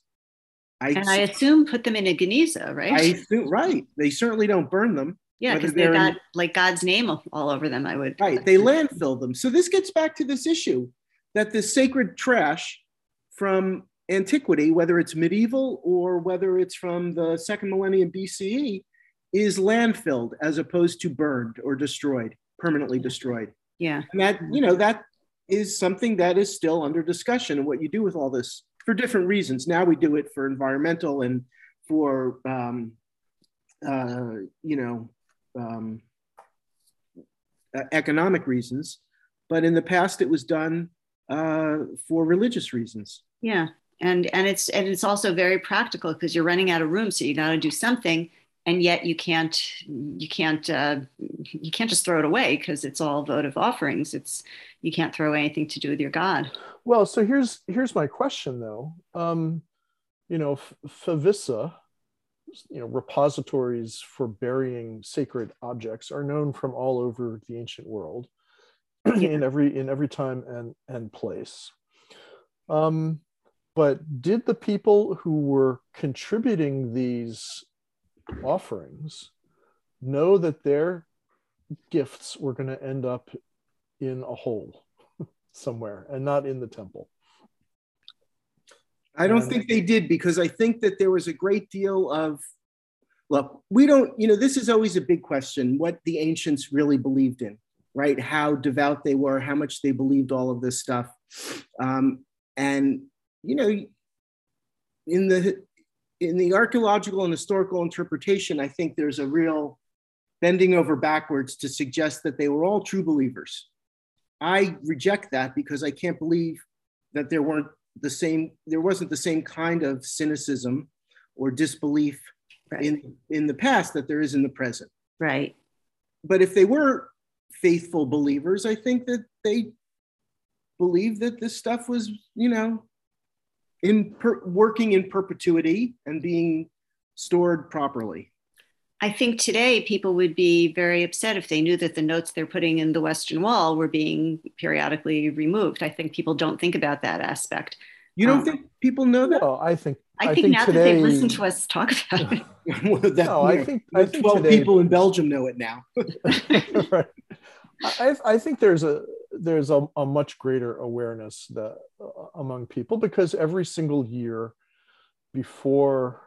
I, 0.80 0.90
and 0.90 1.08
I 1.08 1.16
assume 1.18 1.66
put 1.66 1.82
them 1.82 1.96
in 1.96 2.06
a 2.06 2.16
geniza, 2.16 2.72
right? 2.72 2.92
I 2.92 3.00
assume, 3.00 3.48
right. 3.48 3.84
They 3.96 4.10
certainly 4.10 4.46
don't 4.46 4.70
burn 4.70 4.94
them. 4.94 5.18
Yeah, 5.40 5.54
because 5.54 5.72
they 5.72 5.86
got 5.86 6.12
in, 6.12 6.16
like 6.34 6.52
God's 6.52 6.82
name 6.82 7.10
all 7.32 7.50
over 7.50 7.68
them. 7.68 7.86
I 7.86 7.96
would. 7.96 8.16
Right. 8.20 8.44
They 8.44 8.56
landfill 8.56 9.20
them. 9.20 9.34
So 9.34 9.50
this 9.50 9.68
gets 9.68 9.90
back 9.92 10.16
to 10.16 10.24
this 10.24 10.46
issue 10.46 10.88
that 11.34 11.52
the 11.52 11.62
sacred 11.62 12.16
trash 12.16 12.80
from 13.34 13.84
antiquity, 14.10 14.70
whether 14.70 14.98
it's 14.98 15.14
medieval 15.14 15.80
or 15.84 16.18
whether 16.18 16.58
it's 16.58 16.74
from 16.74 17.12
the 17.12 17.36
second 17.36 17.70
millennium 17.70 18.10
BCE, 18.10 18.82
is 19.32 19.58
landfilled 19.58 20.32
as 20.40 20.58
opposed 20.58 21.00
to 21.02 21.10
burned 21.10 21.56
or 21.62 21.76
destroyed, 21.76 22.34
permanently 22.58 22.98
destroyed. 22.98 23.52
Yeah. 23.78 24.02
And 24.12 24.20
that, 24.20 24.40
you 24.50 24.60
know, 24.60 24.74
that 24.76 25.02
is 25.48 25.78
something 25.78 26.16
that 26.16 26.38
is 26.38 26.54
still 26.54 26.82
under 26.82 27.02
discussion 27.02 27.58
and 27.58 27.66
what 27.66 27.80
you 27.80 27.88
do 27.88 28.02
with 28.02 28.16
all 28.16 28.30
this 28.30 28.64
for 28.84 28.94
different 28.94 29.26
reasons. 29.26 29.66
Now 29.66 29.84
we 29.84 29.96
do 29.96 30.16
it 30.16 30.32
for 30.34 30.46
environmental 30.46 31.22
and 31.22 31.44
for, 31.86 32.38
um, 32.46 32.92
uh, 33.86 34.40
you 34.62 34.76
know, 34.76 35.10
um, 35.58 36.02
economic 37.92 38.46
reasons, 38.46 38.98
but 39.48 39.64
in 39.64 39.74
the 39.74 39.82
past 39.82 40.22
it 40.22 40.28
was 40.28 40.44
done 40.44 40.90
uh, 41.28 41.78
for 42.06 42.24
religious 42.24 42.72
reasons. 42.72 43.22
Yeah, 43.40 43.68
and 44.00 44.32
and 44.34 44.46
it's 44.46 44.68
and 44.70 44.86
it's 44.88 45.04
also 45.04 45.34
very 45.34 45.58
practical 45.58 46.12
because 46.12 46.34
you're 46.34 46.44
running 46.44 46.70
out 46.70 46.82
of 46.82 46.90
room, 46.90 47.10
so 47.10 47.24
you 47.24 47.34
got 47.34 47.50
to 47.50 47.58
do 47.58 47.70
something, 47.70 48.30
and 48.66 48.82
yet 48.82 49.04
you 49.04 49.14
can't 49.14 49.60
you 49.86 50.28
can't 50.28 50.68
uh, 50.70 51.00
you 51.18 51.70
can't 51.70 51.90
just 51.90 52.04
throw 52.04 52.18
it 52.18 52.24
away 52.24 52.56
because 52.56 52.84
it's 52.84 53.00
all 53.00 53.24
votive 53.24 53.56
offerings. 53.56 54.14
It's 54.14 54.42
you 54.82 54.92
can't 54.92 55.14
throw 55.14 55.32
anything 55.32 55.68
to 55.68 55.80
do 55.80 55.90
with 55.90 56.00
your 56.00 56.10
God. 56.10 56.50
Well, 56.84 57.06
so 57.06 57.24
here's 57.24 57.60
here's 57.66 57.94
my 57.94 58.06
question 58.06 58.60
though. 58.60 58.94
Um, 59.14 59.62
you 60.28 60.38
know, 60.38 60.58
Favissa, 60.86 61.72
you 62.68 62.80
know, 62.80 62.86
repositories 62.86 64.00
for 64.00 64.28
burying 64.28 65.02
sacred 65.02 65.52
objects 65.62 66.10
are 66.10 66.24
known 66.24 66.52
from 66.52 66.74
all 66.74 66.98
over 66.98 67.40
the 67.48 67.58
ancient 67.58 67.86
world, 67.86 68.28
in 69.04 69.42
every 69.42 69.76
in 69.76 69.88
every 69.88 70.08
time 70.08 70.44
and 70.46 70.74
and 70.88 71.12
place. 71.12 71.72
Um, 72.68 73.20
but 73.74 74.20
did 74.20 74.44
the 74.44 74.54
people 74.54 75.14
who 75.16 75.40
were 75.40 75.80
contributing 75.94 76.94
these 76.94 77.64
offerings 78.42 79.30
know 80.02 80.36
that 80.38 80.64
their 80.64 81.06
gifts 81.90 82.36
were 82.36 82.52
going 82.52 82.68
to 82.68 82.82
end 82.82 83.04
up 83.04 83.30
in 84.00 84.22
a 84.22 84.34
hole 84.34 84.84
somewhere 85.52 86.06
and 86.10 86.24
not 86.24 86.46
in 86.46 86.60
the 86.60 86.66
temple? 86.66 87.08
I 89.18 89.26
don't 89.26 89.42
think 89.42 89.68
they 89.68 89.80
did 89.80 90.08
because 90.08 90.38
I 90.38 90.48
think 90.48 90.80
that 90.80 90.98
there 90.98 91.10
was 91.10 91.26
a 91.26 91.32
great 91.32 91.70
deal 91.70 92.10
of 92.10 92.40
look, 93.30 93.62
we 93.70 93.86
don't, 93.86 94.18
you 94.18 94.26
know, 94.28 94.36
this 94.36 94.56
is 94.56 94.68
always 94.68 94.96
a 94.96 95.00
big 95.00 95.22
question 95.22 95.78
what 95.78 95.98
the 96.04 96.18
ancients 96.18 96.72
really 96.72 96.96
believed 96.96 97.42
in, 97.42 97.58
right? 97.94 98.18
How 98.18 98.54
devout 98.54 99.04
they 99.04 99.14
were, 99.14 99.40
how 99.40 99.54
much 99.54 99.82
they 99.82 99.90
believed 99.90 100.32
all 100.32 100.50
of 100.50 100.60
this 100.60 100.80
stuff. 100.80 101.12
Um, 101.80 102.24
and, 102.56 103.02
you 103.42 103.54
know, 103.54 103.84
in 105.06 105.28
the 105.28 105.62
in 106.20 106.36
the 106.36 106.54
archaeological 106.54 107.24
and 107.24 107.32
historical 107.32 107.82
interpretation, 107.82 108.58
I 108.58 108.68
think 108.68 108.96
there's 108.96 109.20
a 109.20 109.26
real 109.26 109.78
bending 110.40 110.74
over 110.74 110.96
backwards 110.96 111.56
to 111.56 111.68
suggest 111.68 112.22
that 112.24 112.38
they 112.38 112.48
were 112.48 112.64
all 112.64 112.80
true 112.80 113.04
believers. 113.04 113.68
I 114.40 114.76
reject 114.84 115.30
that 115.32 115.54
because 115.54 115.82
I 115.84 115.90
can't 115.90 116.18
believe 116.18 116.60
that 117.12 117.30
there 117.30 117.42
weren't 117.42 117.68
the 118.00 118.10
same 118.10 118.52
there 118.66 118.80
wasn't 118.80 119.10
the 119.10 119.16
same 119.16 119.42
kind 119.42 119.82
of 119.82 120.04
cynicism 120.04 120.88
or 121.36 121.50
disbelief 121.50 122.20
right. 122.70 122.84
in 122.84 123.14
in 123.30 123.46
the 123.46 123.54
past 123.54 123.94
that 123.94 124.08
there 124.08 124.20
is 124.20 124.34
in 124.34 124.42
the 124.42 124.48
present. 124.48 124.90
Right. 125.20 125.56
But 126.24 126.42
if 126.42 126.54
they 126.54 126.64
were 126.64 127.10
faithful 127.60 128.06
believers 128.06 128.64
i 128.66 128.74
think 128.74 129.06
that 129.06 129.24
they 129.44 129.72
believed 130.78 131.20
that 131.20 131.40
this 131.40 131.56
stuff 131.56 131.88
was 131.88 132.10
you 132.34 132.48
know 132.48 132.84
in 133.82 134.12
per, 134.14 134.44
working 134.44 134.92
in 134.92 135.08
perpetuity 135.08 135.94
and 136.06 136.22
being 136.22 136.68
stored 137.14 137.70
properly 137.70 138.32
I 139.00 139.12
think 139.12 139.40
today 139.40 139.82
people 139.82 140.14
would 140.14 140.34
be 140.34 140.72
very 140.72 141.04
upset 141.04 141.36
if 141.36 141.48
they 141.48 141.62
knew 141.62 141.76
that 141.76 141.94
the 141.94 142.02
notes 142.02 142.32
they're 142.32 142.46
putting 142.46 142.78
in 142.78 142.92
the 142.92 143.00
Western 143.00 143.42
Wall 143.42 143.76
were 143.76 143.86
being 143.86 144.40
periodically 144.56 145.30
removed. 145.30 145.82
I 145.82 145.88
think 145.88 146.12
people 146.12 146.34
don't 146.34 146.60
think 146.60 146.74
about 146.74 147.02
that 147.02 147.20
aspect. 147.20 147.76
You 148.16 148.26
don't 148.26 148.38
um, 148.40 148.44
think 148.44 148.66
people 148.80 149.06
know 149.06 149.28
that? 149.28 149.40
No, 149.40 149.58
I 149.60 149.76
think. 149.76 149.98
I, 150.20 150.30
I 150.30 150.34
think, 150.34 150.46
think, 150.46 150.56
now 150.56 150.64
today, 150.64 150.78
that 150.78 150.84
they've 150.84 151.02
listened 151.02 151.30
to 151.32 151.44
us 151.44 151.64
talk 151.68 151.92
about 152.10 152.32
it. 152.32 152.42
well, 152.84 153.00
that, 153.00 153.14
no, 153.14 153.42
I 153.42 153.62
think, 153.62 153.84
I 153.94 154.04
think 154.04 154.24
12 154.24 154.42
today, 154.42 154.58
people 154.58 154.80
in 154.80 154.88
Belgium 154.88 155.28
know 155.28 155.46
it 155.46 155.56
now. 155.56 155.84
right. 156.90 157.06
I, 158.00 158.16
I 158.24 158.38
think 158.38 158.58
there's 158.58 158.82
a 158.82 159.04
there's 159.30 159.70
a, 159.70 159.86
a 159.96 160.04
much 160.04 160.36
greater 160.38 160.76
awareness 160.78 161.46
that 161.54 161.76
uh, 162.00 162.24
among 162.34 162.66
people 162.66 162.96
because 162.96 163.36
every 163.36 163.64
single 163.64 164.04
year 164.04 164.52
before 165.32 166.22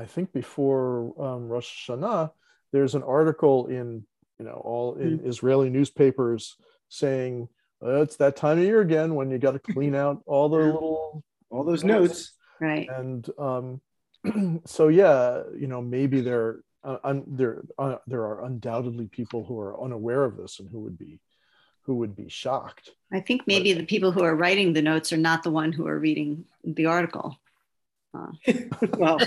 I 0.00 0.06
think 0.06 0.32
before 0.32 1.14
um, 1.22 1.48
Rosh 1.48 1.88
Hashanah, 1.88 2.32
there's 2.72 2.94
an 2.94 3.02
article 3.02 3.66
in 3.66 4.04
you 4.38 4.46
know 4.46 4.62
all 4.64 4.94
in 4.94 5.18
mm-hmm. 5.18 5.28
Israeli 5.28 5.68
newspapers 5.68 6.56
saying 6.88 7.48
uh, 7.84 8.02
it's 8.02 8.16
that 8.16 8.36
time 8.36 8.58
of 8.58 8.64
year 8.64 8.80
again 8.80 9.14
when 9.14 9.30
you 9.30 9.38
got 9.38 9.52
to 9.52 9.58
clean 9.72 9.94
out 9.94 10.22
all 10.26 10.48
the 10.48 10.56
little 10.56 11.22
all 11.50 11.64
those 11.64 11.84
notes, 11.84 12.32
right? 12.60 12.88
And 12.88 13.28
um, 13.38 13.80
so 14.64 14.88
yeah, 14.88 15.42
you 15.58 15.66
know 15.66 15.82
maybe 15.82 16.20
there 16.20 16.60
uh, 16.82 16.98
un, 17.04 17.24
there 17.26 17.62
uh, 17.78 17.96
there 18.06 18.22
are 18.22 18.44
undoubtedly 18.44 19.06
people 19.06 19.44
who 19.44 19.58
are 19.60 19.82
unaware 19.82 20.24
of 20.24 20.36
this 20.36 20.60
and 20.60 20.68
who 20.70 20.80
would 20.80 20.98
be 20.98 21.20
who 21.82 21.96
would 21.96 22.16
be 22.16 22.28
shocked. 22.28 22.90
I 23.12 23.20
think 23.20 23.42
maybe 23.46 23.74
but, 23.74 23.80
the 23.80 23.86
people 23.86 24.12
who 24.12 24.22
are 24.22 24.36
writing 24.36 24.72
the 24.72 24.82
notes 24.82 25.12
are 25.12 25.18
not 25.18 25.42
the 25.42 25.50
one 25.50 25.72
who 25.72 25.86
are 25.86 25.98
reading 25.98 26.44
the 26.64 26.86
article. 26.86 27.38
Uh. 28.12 28.32
well, 28.98 29.18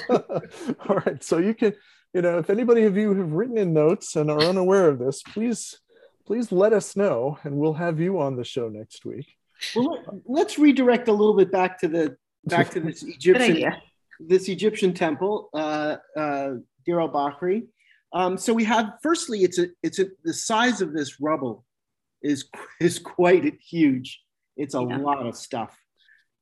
all 0.90 0.96
right. 1.06 1.24
So 1.24 1.38
you 1.38 1.54
can, 1.54 1.74
you 2.14 2.22
know, 2.22 2.38
if 2.40 2.50
anybody 2.50 2.84
of 2.84 2.98
you 2.98 3.14
have 3.14 3.32
written 3.32 3.58
in 3.58 3.74
notes 3.74 4.16
and 4.16 4.30
are 4.30 4.50
unaware 4.50 4.90
of 4.90 5.00
this, 5.00 5.24
please, 5.24 5.80
please 6.26 6.52
let 6.52 6.74
us 6.74 6.96
know, 6.96 7.38
and 7.44 7.56
we'll 7.56 7.74
have 7.74 8.00
you 8.00 8.20
on 8.20 8.36
the 8.36 8.44
show 8.44 8.70
next 8.70 9.06
week. 9.06 9.28
Well, 9.76 10.22
let's 10.26 10.60
redirect 10.60 11.08
a 11.08 11.14
little 11.14 11.36
bit 11.36 11.52
back 11.52 11.80
to 11.80 11.88
the 11.88 12.18
back 12.46 12.70
to 12.72 12.80
this 12.82 13.04
Egyptian 13.04 13.74
this 14.20 14.48
Egyptian 14.48 14.94
temple, 14.94 15.50
uh, 15.54 15.98
uh, 16.16 16.52
Deir 16.86 17.00
al 17.00 17.10
Bahri. 17.10 17.68
Um, 18.14 18.38
so 18.38 18.54
we 18.54 18.64
have, 18.66 18.94
firstly, 19.02 19.44
it's 19.44 19.58
a 19.58 19.68
it's 19.82 20.00
a 20.00 20.06
the 20.24 20.34
size 20.34 20.82
of 20.82 20.94
this 20.94 21.20
rubble 21.20 21.66
is 22.22 22.46
is 22.80 23.00
quite 23.00 23.60
huge. 23.60 24.22
It's 24.56 24.76
a 24.76 24.82
Yeah. 24.82 24.98
lot 24.98 25.26
of 25.26 25.36
stuff. 25.36 25.76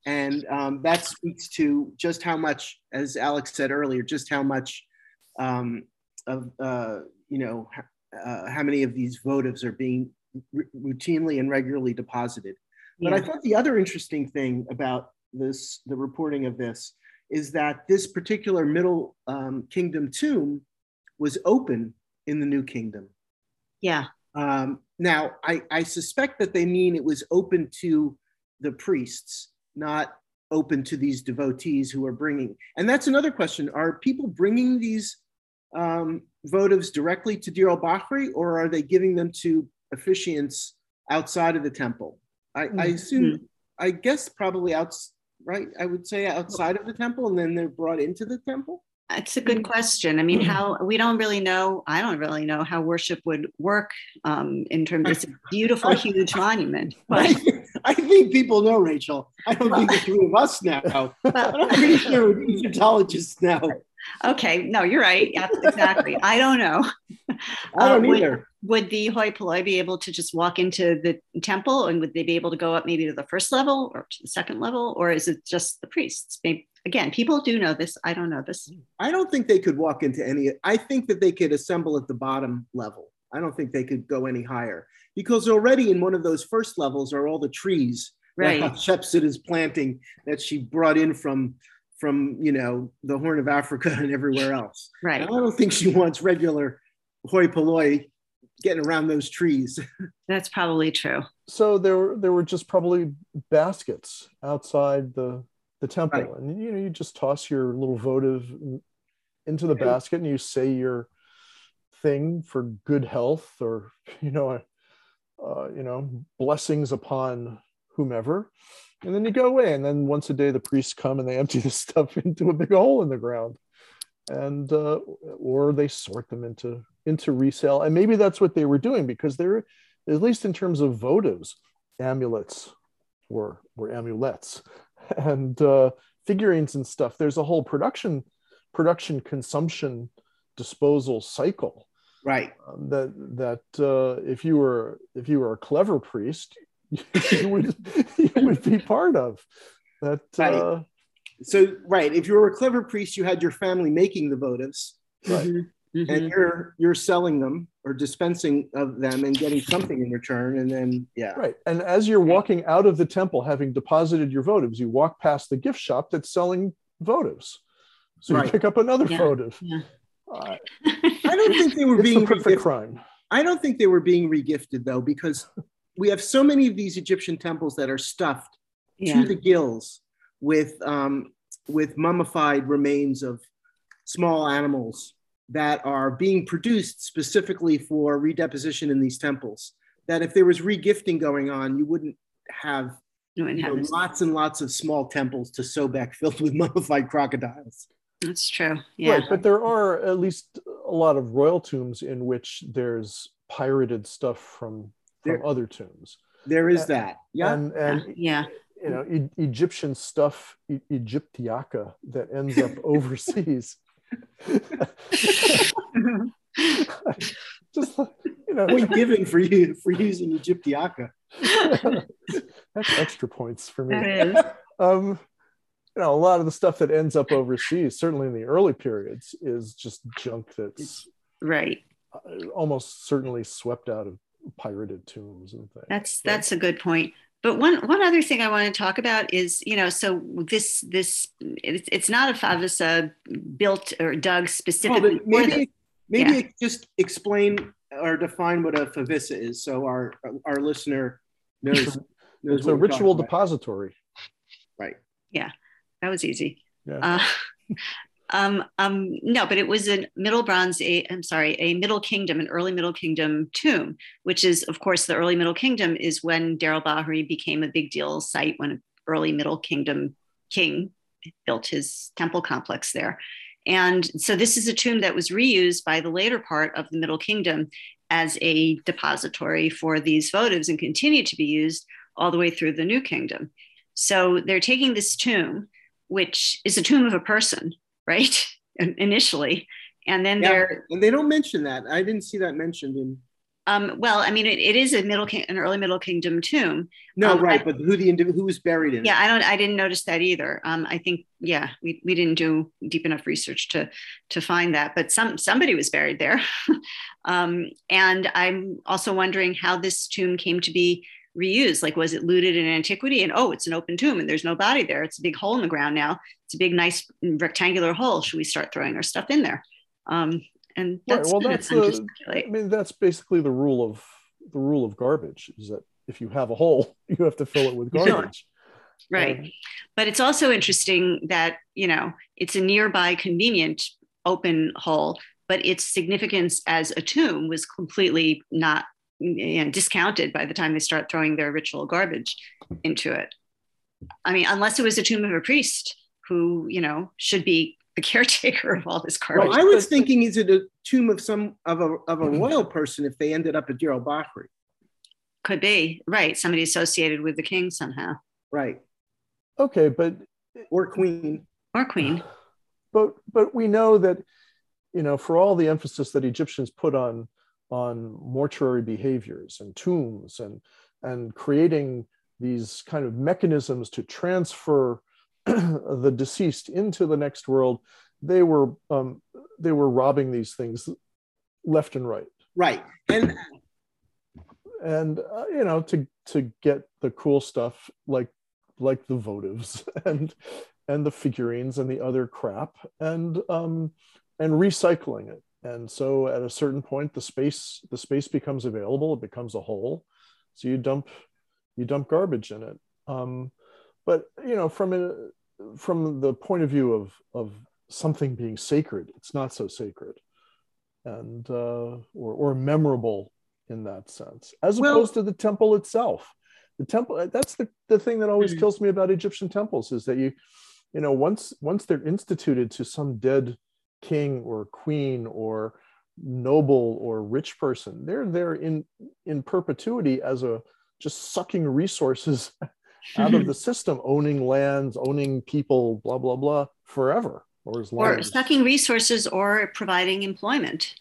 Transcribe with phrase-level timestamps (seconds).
[0.06, 4.84] And um, that speaks to just how much, as Alex said earlier, just how much
[5.40, 5.84] um,
[6.28, 7.70] of, uh, you know,
[8.26, 10.10] uh, how many of these votives are being
[10.58, 12.56] r- routinely and regularly deposited.
[13.00, 16.94] But I thought the other interesting thing about this, the reporting of this,
[17.32, 20.62] is that this particular Middle um, Kingdom tomb
[21.18, 21.94] was open
[22.28, 23.08] in the New Kingdom.
[23.82, 24.06] yeah.
[24.36, 28.18] Um, now, I, I suspect that they mean it was open to
[28.60, 30.14] the priests, not
[30.52, 32.56] open to these devotees who are bringing.
[32.78, 35.18] And that's another question: Are people bringing these
[35.76, 40.72] um, votives directly to Deir al-Bahri, or are they giving them to officiants
[41.10, 42.20] outside of the temple?
[42.56, 43.48] I, I assume,
[43.80, 44.96] I guess, probably out.
[45.44, 48.84] Right, I would say outside of the temple, and then they're brought into the temple.
[49.18, 50.20] It's a good question.
[50.20, 51.84] I mean, how we don't really know.
[51.88, 53.92] I don't really know how worship would work
[54.24, 56.96] um, in terms of this beautiful, huge monument.
[57.08, 57.36] But,
[57.86, 59.32] I think people know, Rachel.
[59.48, 61.13] I don't think the three of us know.
[61.24, 63.62] But I'm pretty sure Egyptologists know.
[64.26, 65.30] okay, no, you're right.
[65.34, 66.17] Yeah, exactly.
[66.22, 66.89] I don't know.
[67.78, 68.48] I don't Uh, would- either.
[68.63, 72.22] Would the hoi polloi be able to just walk into the temple, and would they
[72.22, 74.94] be able to go up maybe to the first level or to the second level,
[74.98, 76.39] or is it just the priests?
[76.44, 77.98] Maybe, again, people do know this.
[78.04, 78.72] I don't know this.
[79.00, 80.50] I don't think they could walk into any.
[80.63, 83.08] I think that they could assemble at the bottom level.
[83.34, 86.78] I don't think they could go any higher because already in one of those first
[86.78, 88.62] levels are all the trees Right.
[88.62, 91.56] that Hatshepsut is planting that she brought in from
[92.00, 94.89] from you know the Horn of Africa and everywhere else.
[95.04, 95.22] Right.
[95.22, 96.80] And I don't think she wants regular
[97.28, 98.06] hoi polloi
[98.63, 99.78] getting around those trees.
[100.30, 101.24] That's probably true.
[101.48, 103.12] so there were there were just probably
[103.52, 105.44] baskets outside the
[105.82, 106.38] the temple Right.
[106.39, 108.46] and you know you just toss your little votive
[109.46, 109.84] into the Yeah.
[109.86, 111.08] basket and you say your
[112.02, 114.62] thing for good health or you know
[115.44, 117.60] uh, you know blessings upon
[117.96, 118.52] whomever.
[119.04, 121.38] And then you go away and then once a day the priests come and they
[121.40, 123.56] empty the stuff into a big hole in the ground.
[124.30, 125.00] And uh,
[125.38, 127.82] or they sort them into into resale.
[127.82, 129.66] And maybe that's what they were doing because they're
[130.08, 131.56] at least in terms of votives
[132.00, 132.72] amulets
[133.30, 134.62] were were amulets.
[135.18, 135.90] And uh,
[136.26, 137.18] figurines and stuff.
[137.18, 138.24] There's a whole production
[138.74, 140.10] production consumption
[140.56, 141.88] disposal cycle
[142.24, 142.54] right.
[142.68, 146.58] um, that that uh, if you were if you were a clever priest
[147.32, 147.76] you would
[148.18, 149.46] you would be part of
[150.02, 150.54] that Right.
[150.54, 150.84] uh,
[151.44, 154.94] So right, if you were a clever priest, you had your family making the votives,
[155.28, 155.46] Right.
[155.46, 156.30] and Mhm.
[156.30, 161.08] you're you're selling them or dispensing of them and getting something in return, and then
[161.16, 161.56] yeah, Right.
[161.66, 165.50] And as you're walking out of the temple, having deposited your votives, you walk past
[165.50, 167.58] the gift shop that's selling votives.
[168.20, 169.18] So you pick up another Yeah.
[169.18, 169.58] votive.
[169.62, 169.82] Yeah.
[170.34, 170.56] Uh,
[171.26, 172.62] I don't think they were it's being the perfect regifted.
[172.62, 173.00] crime.
[173.30, 175.48] I don't think they were being regifted though, because
[175.98, 178.58] we have so many of these Egyptian temples that are stuffed
[178.98, 179.22] Yeah.
[179.22, 180.02] to the gills
[180.39, 181.34] with um,
[181.67, 183.41] with mummified remains of
[184.06, 185.13] small animals
[185.50, 189.74] that are being produced specifically for redeposition in these temples.
[190.08, 192.15] That if there was regifting going on, you wouldn't
[192.50, 192.98] have
[193.36, 196.54] You wouldn't you know, have lots and lots of small temples to Sobek filled with
[196.63, 197.88] mummified crocodiles.
[198.22, 198.80] That's true.
[198.98, 199.14] Yeah.
[199.14, 199.24] Right.
[199.30, 204.40] But there are at least a lot of royal tombs in which there's pirated stuff
[204.40, 204.92] from,
[205.24, 206.18] from There- other tombs.
[206.46, 207.18] There is Uh, that.
[207.34, 207.54] Yeah.
[207.54, 207.88] And, yeah.
[207.88, 208.46] and yeah.
[208.84, 213.78] you know, e- Egyptian stuff, e- Egyptiaca that ends up overseas.
[217.74, 221.12] Just, you know, Point given for you for using Egyptiaca.
[222.76, 223.96] that's extra points for me.
[223.96, 224.36] That is.
[224.80, 225.18] um, you
[226.02, 229.36] know, a lot of the stuff that ends up overseas, certainly in the early periods,
[229.42, 231.08] is just junk that's
[231.42, 231.80] Right.
[232.14, 234.18] uh, almost certainly swept out of
[234.58, 235.86] pirated tombs and things.
[235.90, 237.14] That's that's a good point.
[237.44, 240.82] But one one other thing I want to talk about is you know so this
[240.82, 243.12] this it's, it's not a favissa
[243.58, 245.48] built or dug specifically but for this.
[245.58, 245.72] maybe
[246.10, 246.48] maybe Yeah.
[246.62, 250.14] just explain or define what a favissa is, so our
[250.46, 251.22] our listener
[251.64, 251.98] knows.
[252.44, 253.26] knows it's what a we're ritual talking about.
[253.26, 253.96] depository.
[254.80, 254.96] Right.
[256.02, 256.62] That was easy.
[256.86, 257.20] Yeah.
[257.70, 257.76] Uh,
[258.32, 260.82] um, um, no, but it was a Middle Bronze.
[260.82, 265.06] A, I'm sorry, a Middle Kingdom, an early Middle Kingdom tomb, which is, of course,
[265.06, 268.84] the early Middle Kingdom is when Deir el-Bahri became a big deal site when an
[269.08, 270.16] early Middle Kingdom
[270.50, 270.92] king
[271.46, 273.20] built his temple complex there.
[273.66, 276.98] And so this is a tomb that was reused by the later part of the
[276.98, 277.70] Middle Kingdom
[278.10, 281.86] as a depository for these votives and continued to be used
[282.18, 283.52] all the way through the New Kingdom.
[283.94, 285.70] So they're taking this tomb,
[286.15, 287.74] which is a tomb of a person,
[288.06, 288.45] right?
[288.76, 289.67] Initially.
[290.08, 290.50] And then Yeah.
[290.50, 291.84] they're And they don't mention that.
[291.89, 293.17] I didn't see that mentioned in
[293.67, 296.89] Um, well, I mean, it, it is a middle an early Middle Kingdom tomb.
[297.15, 299.02] No, Um, right, I- but who the indiv- who was buried in?
[299.02, 299.06] it?
[299.06, 299.43] Yeah, I don't.
[299.54, 300.60] I didn't notice that either.
[300.65, 303.89] Um, I think, yeah, we, we didn't do deep enough research to
[304.34, 304.95] to find that.
[304.95, 306.41] But some somebody was buried there,
[307.26, 311.06] um, and I'm also wondering how this tomb came to be
[311.38, 311.84] reused.
[311.84, 313.24] Like, was it looted in antiquity?
[313.24, 315.04] And oh, it's an open tomb, and there's no body there.
[315.04, 316.20] It's a big hole in the ground now.
[316.46, 318.22] It's a big, nice rectangular hole.
[318.22, 319.63] Should we start throwing our stuff in there?
[320.08, 320.41] Um,
[320.76, 322.08] and Right, well, that's that's the-.
[322.28, 324.04] I mean, that's basically the rule of
[324.52, 327.70] the rule of garbage is that if you have a hole, you have to fill
[327.70, 328.46] it with garbage.
[329.10, 329.39] Right.
[329.39, 329.52] Um,
[329.96, 333.84] But it's also interesting that, you know, it's a nearby convenient
[334.26, 338.86] open hole, but its significance as a tomb was completely not
[339.22, 342.38] you know, discounted by the time they start throwing their ritual garbage
[342.84, 343.34] into it.
[344.26, 345.96] I mean, unless it was a tomb of a priest
[346.28, 349.50] who, you know, should be the caretaker of all this garbage.
[349.50, 352.66] Well, I was thinking, is it a tomb of some of a of a royal
[352.66, 354.48] person if they ended up at Deir al-Bahri?
[355.44, 356.38] Could be, right.
[356.38, 358.14] Somebody associated with the king somehow
[358.52, 358.82] Right,
[359.58, 360.18] okay, but
[360.70, 361.48] or queen.
[361.74, 362.24] or queen.
[362.94, 364.18] but but we know that
[364.94, 367.28] you know for all the emphasis that Egyptians put on
[367.72, 370.62] on mortuary behaviors and tombs and
[371.04, 372.06] and creating
[372.40, 375.02] these kind of mechanisms to transfer
[375.46, 377.80] the deceased into the next world,
[378.22, 379.22] they were um,
[379.60, 380.88] they were robbing these things
[381.66, 383.36] left and right, Right, and
[384.84, 388.28] and uh, you know to to get the cool stuff like
[388.80, 390.34] like the votives and
[390.88, 393.92] and the figurines and the other crap and um
[394.40, 399.13] and recycling it and so at a certain point the space the space becomes available
[399.13, 400.06] it becomes a hole.
[400.56, 401.08] So you dump
[401.78, 402.80] you dump garbage in it.
[403.08, 403.52] Um
[404.06, 405.13] but you know from a
[405.78, 407.54] from the point of view of of
[407.89, 410.17] something being sacred it's not so sacred
[411.06, 413.32] and uh or, or memorable
[413.69, 416.34] in that sense as Well- opposed to the temple itself.
[416.80, 418.60] The temple that's the, the thing that always Mhm.
[418.60, 420.32] kills me about egyptian temples is that you
[420.93, 423.56] you know once once they're instituted to some dead
[424.02, 425.74] king or queen or
[426.24, 428.86] noble or rich person they're there in
[429.26, 430.62] in perpetuity as a
[431.00, 432.52] just sucking resources
[433.18, 438.08] out of the system owning lands owning people blah blah blah forever or as long
[438.08, 440.96] or as sucking resources or providing employment.